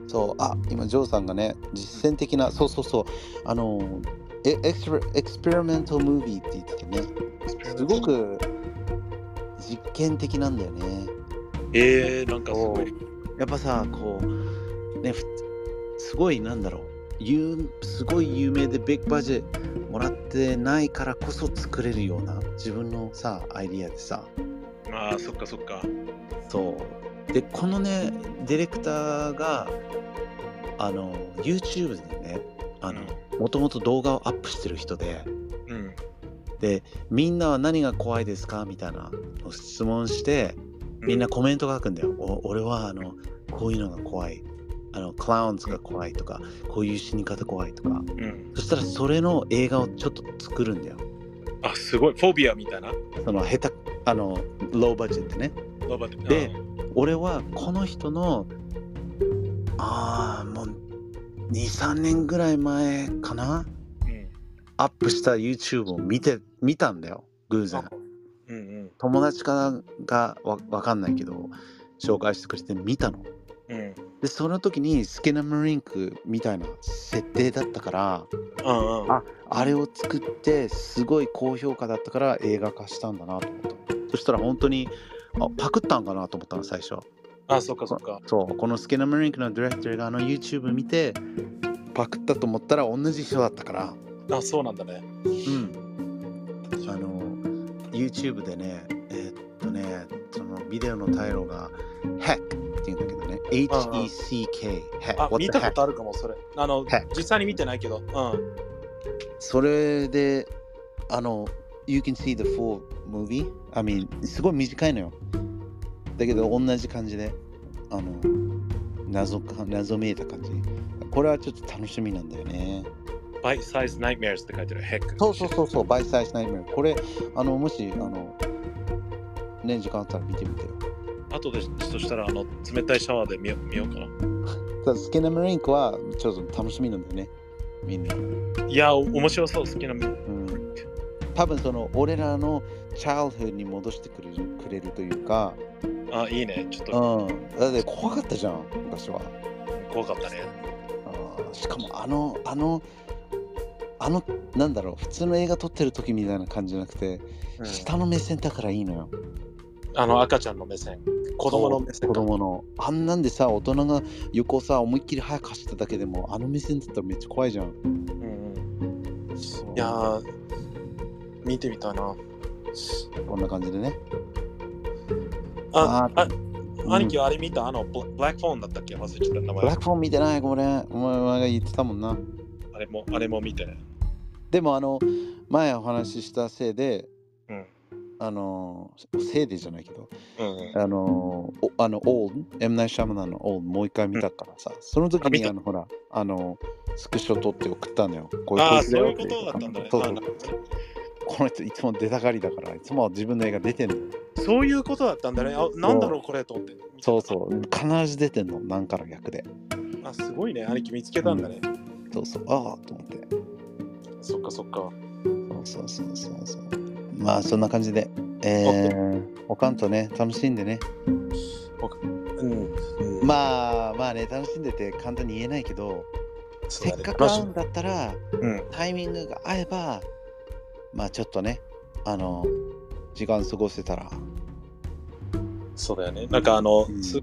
[0.07, 3.05] そう、あ、今、ジョーさんがね、実践的な、そうそうそう、
[3.45, 4.01] あの、
[4.45, 7.01] エ expe experiment movie って言っててね、
[7.77, 8.37] すごく
[9.59, 11.07] 実験的なんだよね。
[11.73, 12.93] えー、なんかすごい。
[13.39, 15.23] やっぱさ、こう、ね、ふ
[15.97, 16.92] すごい、なんだろう、有
[17.81, 24.25] すごい有名でビッグバジェもらってないからこそ作れるような自分のさ、アイディアでさ、
[24.91, 25.81] ああ、そっかそっか。
[26.49, 26.77] そ
[27.29, 27.33] う。
[27.33, 28.11] で、このね、
[28.45, 29.67] ディレクターが、
[30.77, 32.41] あの、YouTube でね、
[32.81, 33.01] あの、
[33.39, 35.23] もともと動画をアップしてる人で、
[35.67, 35.95] うん。
[36.59, 39.11] で、みんなは何が怖いですかみたいな
[39.51, 40.55] 質問して、
[41.01, 42.13] みんなコメント書くんだよ。
[42.17, 43.13] お俺は、あの、
[43.51, 44.43] こういうのが怖い。
[44.93, 47.89] あの、クラウンズが怖いとか、こういう死に方怖いとか。
[47.89, 48.51] うん。
[48.55, 50.97] そしたら、それの映画をちょっと作るんだよ。
[51.61, 52.13] あ、すごい。
[52.13, 52.91] フォビアみたいな？
[53.25, 53.73] その、下手、
[54.05, 54.39] あの、
[54.71, 55.51] ローバジェットね。
[55.87, 56.51] ロバでで
[56.95, 58.45] 俺はこの人の
[59.77, 60.75] ああもう
[61.51, 63.65] 23年ぐらい前かな？
[64.05, 64.27] うん。
[64.77, 67.83] アップした YouTube を見て見たんだよ偶然
[68.47, 68.91] うんうん。
[68.97, 71.49] 友達かがわわかんないけど
[71.99, 73.23] 紹介してくれて見たの
[73.69, 73.95] うん。
[74.21, 78.25] でその時にスケナムリンクみたいな設定だったから
[78.63, 79.11] うんうん。
[79.11, 83.69] ああれを作ってすごい高評価だったから映画化したんだなと思った
[84.11, 84.89] そしたら本当に
[85.39, 86.97] あパクったんかなと思ったの最初
[87.47, 88.19] あ、そっかそっか。
[88.25, 91.13] そう、このスケナムリンクのディレクターがあの YouTube 見て、
[91.93, 93.93] パクったと思ったら同じ人だったから、
[94.31, 95.03] あ、そうなんだね。
[95.25, 96.63] うん。
[96.89, 97.21] あの、
[97.91, 101.69] YouTube でね、えーっとね、そのビデオのタイトルが
[102.19, 104.83] Heck っていうんだけどね、H-E-C-K、
[105.17, 106.35] あ、見たことあるかも、それ。
[106.57, 106.85] あの
[107.15, 107.99] 実際に見てないけど。
[107.99, 108.05] うん。
[109.39, 110.47] それで、
[111.09, 111.47] あの、
[111.87, 113.49] You can see the full movie?
[113.71, 115.11] I mean, すごい短いのよ。
[116.17, 117.33] だけど同じ感じで、
[117.89, 118.03] あの、
[119.07, 120.51] 謎か謎めいた感じ。
[121.09, 122.83] これはちょっと楽しみなんだよね。
[123.41, 124.81] Bite Size Nightmares って書いてる。
[124.81, 125.15] ヘック。
[125.17, 126.61] そうそうそうそう、バイサイズナイトメア。
[126.63, 126.95] これ、
[127.35, 128.35] あの、もし、あの、
[129.63, 130.92] ね、時間あったら見てみてよ。
[131.33, 131.61] 後で、
[131.91, 133.99] そしたら、あの、冷たいシャワーで見よ見ようか
[134.91, 134.95] な。
[134.95, 137.29] スケナムリンクは、ちょっと楽しみなんだよね。
[137.85, 138.15] みんな。
[138.67, 139.93] いや、お面白そう、好きな。
[139.93, 140.75] うん。
[141.33, 142.61] 多分その、俺らの
[142.95, 145.53] チャイルドフに戻してくれるくれるというか、
[146.11, 146.67] あ、いいね。
[146.69, 147.59] ちょっとうん。
[147.59, 149.21] だって怖かったじゃん、昔は。
[149.91, 150.41] 怖かったね。
[151.05, 152.81] あーしかも、あの、あの、
[153.99, 154.21] あの
[154.57, 157.21] なんだろう普通の映画撮ってる時みたいな感じじゃなくて、
[157.59, 159.09] うん下の目線だからいいのよ
[159.95, 160.99] あの赤ちゃんの目線。
[161.37, 162.21] 子供の目線子か。
[162.21, 162.63] 供の。
[162.77, 164.01] あんなんでさ大人が
[164.31, 167.65] 横をさ思いっきり早く走っただけでもあの目線だったらめっちゃ怖いじゃん。
[167.83, 169.35] うんうん。
[169.75, 170.23] いやー、
[171.43, 172.15] 見てみたいな。
[173.27, 173.97] こんな感じでね。
[175.73, 176.93] あ、ああうん。
[176.93, 177.67] 兄貴はあれ見た？
[177.67, 178.95] あの、ブブラックフォーンだったっけ？
[178.95, 179.75] 忘れちゃった名ブラッ前。
[179.75, 180.41] クフォン見てない？
[180.41, 180.87] ごめん。
[180.89, 182.17] お前お前が言ってたもんな。
[182.73, 183.67] あれも、あれも見て。
[184.51, 184.99] でもあの
[185.49, 187.07] 前お話ししたせいで、
[187.49, 187.65] うん
[188.19, 190.09] あのせいでじゃないけど
[190.39, 190.77] うんうん。
[190.77, 196.57] あのおあのオール M ナイシャマナのオールもう一回見たからさ、その時にあのほらあの
[196.95, 199.89] スクショ撮って送ったのよこうああ、こつだよそういうことだったんだね。
[201.25, 203.95] この人いつも出たがりだからいつも自分の映画出てんの
[204.45, 205.53] そういうことだったんだね。
[205.55, 206.75] あ、なんだろうこれと思って。
[207.01, 209.43] そうそう必ず出てんの何から逆で
[210.03, 210.07] う。
[210.07, 210.65] あ、すごいね。
[210.65, 211.61] 兄貴見つけたんだね。
[212.13, 213.27] そうそうああと思って
[214.21, 214.89] そっかそっか。
[215.63, 216.82] そうそうそうそうそう
[217.17, 218.09] まあそんな感じで
[218.41, 220.79] えー、おかんとね楽しんでね
[222.41, 222.73] うん。
[223.21, 226.03] うん、まあまあね楽しんでて簡単に言えないけど
[226.67, 228.63] せっかく会うんだったらうん。
[228.71, 230.01] タイミングが合えば
[230.93, 231.61] まあちょっとね
[232.05, 232.45] あの
[233.13, 234.09] 時間過ごせたら
[235.75, 236.27] そうだよね。
[236.27, 237.21] なんかあの、うんす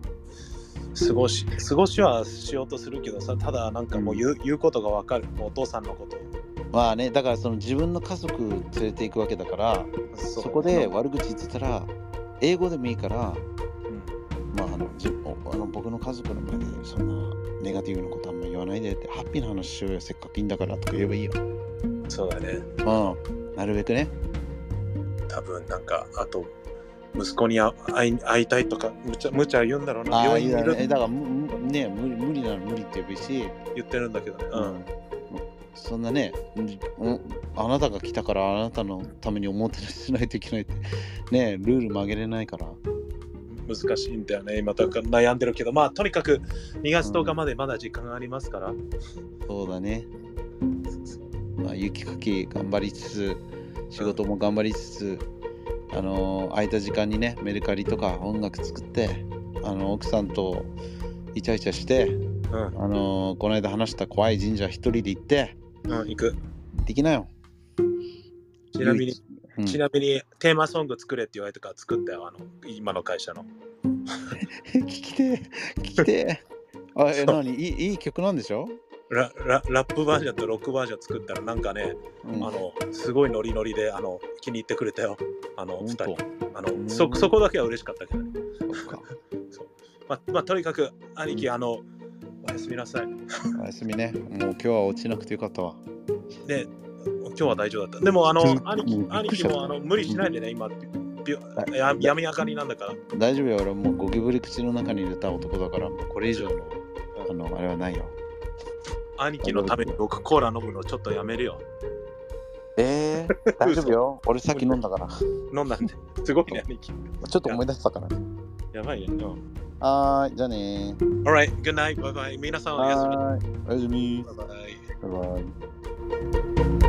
[1.06, 5.24] 過ごし、過ごしはしようとするけどさ、ただなんかもう言う,、言うことがわかる。
[5.38, 6.16] お父さんのこと。
[6.72, 9.84] まあねだからその自分の家族連れていくわけだから
[10.14, 11.82] そそこで悪口言ってたら
[12.40, 21.32] 英語でもいいからうんまああのじおあの僕の家族の前でそんなネガティブなことあんま言わないでってハッピーな話しようよせっかくいいんだからとか言えばいいよ
[22.08, 22.48] そうだね。
[22.48, 24.08] うんなるべくね
[25.30, 26.44] 多分なんか、あと、
[27.14, 30.18] 息子に会会い会いたいとか、むちゃむちゃ言うんだろうな。
[30.18, 34.44] ああ病院にいるいやえだからね無理無理なら無理って言えばいいし言ってるんだけどね。
[34.52, 34.84] うん。
[35.74, 36.32] そんなね、
[36.98, 37.20] うん
[37.56, 40.72] あなたが来たからあなたのためにおもてなししないといけないって、
[41.30, 42.66] ね、ルール曲げれないから。
[43.68, 44.58] 難しいんだよね。
[44.58, 46.40] 今だから悩んでるけど、まあとにかく
[46.82, 48.74] 2月10日までまだ時間がありますから。
[49.46, 50.04] そうだね。
[51.56, 53.36] まあ、雪かき頑張りつつ、
[53.90, 55.18] 仕事も頑張りつつ、
[55.92, 59.24] あのー空いた時間にね、メルカリとか音楽作って、
[59.62, 60.64] あの奥さんと
[61.34, 62.10] イチャイチャして、
[62.52, 62.82] うん。
[62.84, 66.36] あのーこの間話した怖い神社一人で行って、うん、行く。
[66.84, 67.28] できなよ。
[68.72, 72.26] ちなみに、うんちなみにテーマソング作れって言われたから作ったよ。
[72.26, 73.44] あの、今の会社の。
[74.72, 75.34] 聞きてえ、
[75.80, 76.40] 聞きてえ。
[76.94, 78.68] あ、え、そうなにいいいい曲なんでしょ、
[79.10, 85.18] ラララップバージョンとロックバージョン作ったらなんかね、うん、あのすごいノリノリであの気に入ってくれたよ。
[85.56, 86.16] あの二本当人。
[86.54, 88.30] あうんのそそこだけは嬉しかったけどね。
[88.58, 89.02] そっか。
[90.08, 91.80] まあ、まあ、とにかく兄貴、うんあの
[92.48, 93.06] おやすみなさい。
[93.60, 94.12] おやすみね。
[94.12, 95.74] もう今日は落ちなくてよかったわ。
[96.46, 96.66] で、
[97.04, 98.04] 今日は大丈夫だった。
[98.04, 100.74] でも、あのうん兄貴もあの無理しないでね、今、び
[101.24, 102.94] びや闇明かりなんだから。
[103.18, 106.50] 大丈夫よ、俺もうゴキブリ口の中に入れた男だから、もうこれ以上の、
[107.30, 108.04] あの、あれはないよ。
[109.18, 111.58] 兄貴のために僕コーラ飲むのちょっとやめるよ。
[112.78, 114.20] えー、大丈夫よ。
[114.26, 115.08] 俺さっき飲んだから。
[115.08, 115.22] ち
[115.54, 115.94] 飲んだんで。
[116.24, 116.92] すごいね、兄貴。
[117.36, 118.16] ょっと思い出したからね。
[118.72, 119.24] やばいね。
[119.24, 121.22] うんはーい、じゃあねー。
[121.24, 122.38] Alright, good night, bye bye.
[122.38, 123.16] 皆さんおやすみ。
[123.16, 124.24] はーい、おやすみ。
[124.26, 124.46] バイバイ。
[125.02, 126.79] バイバイ。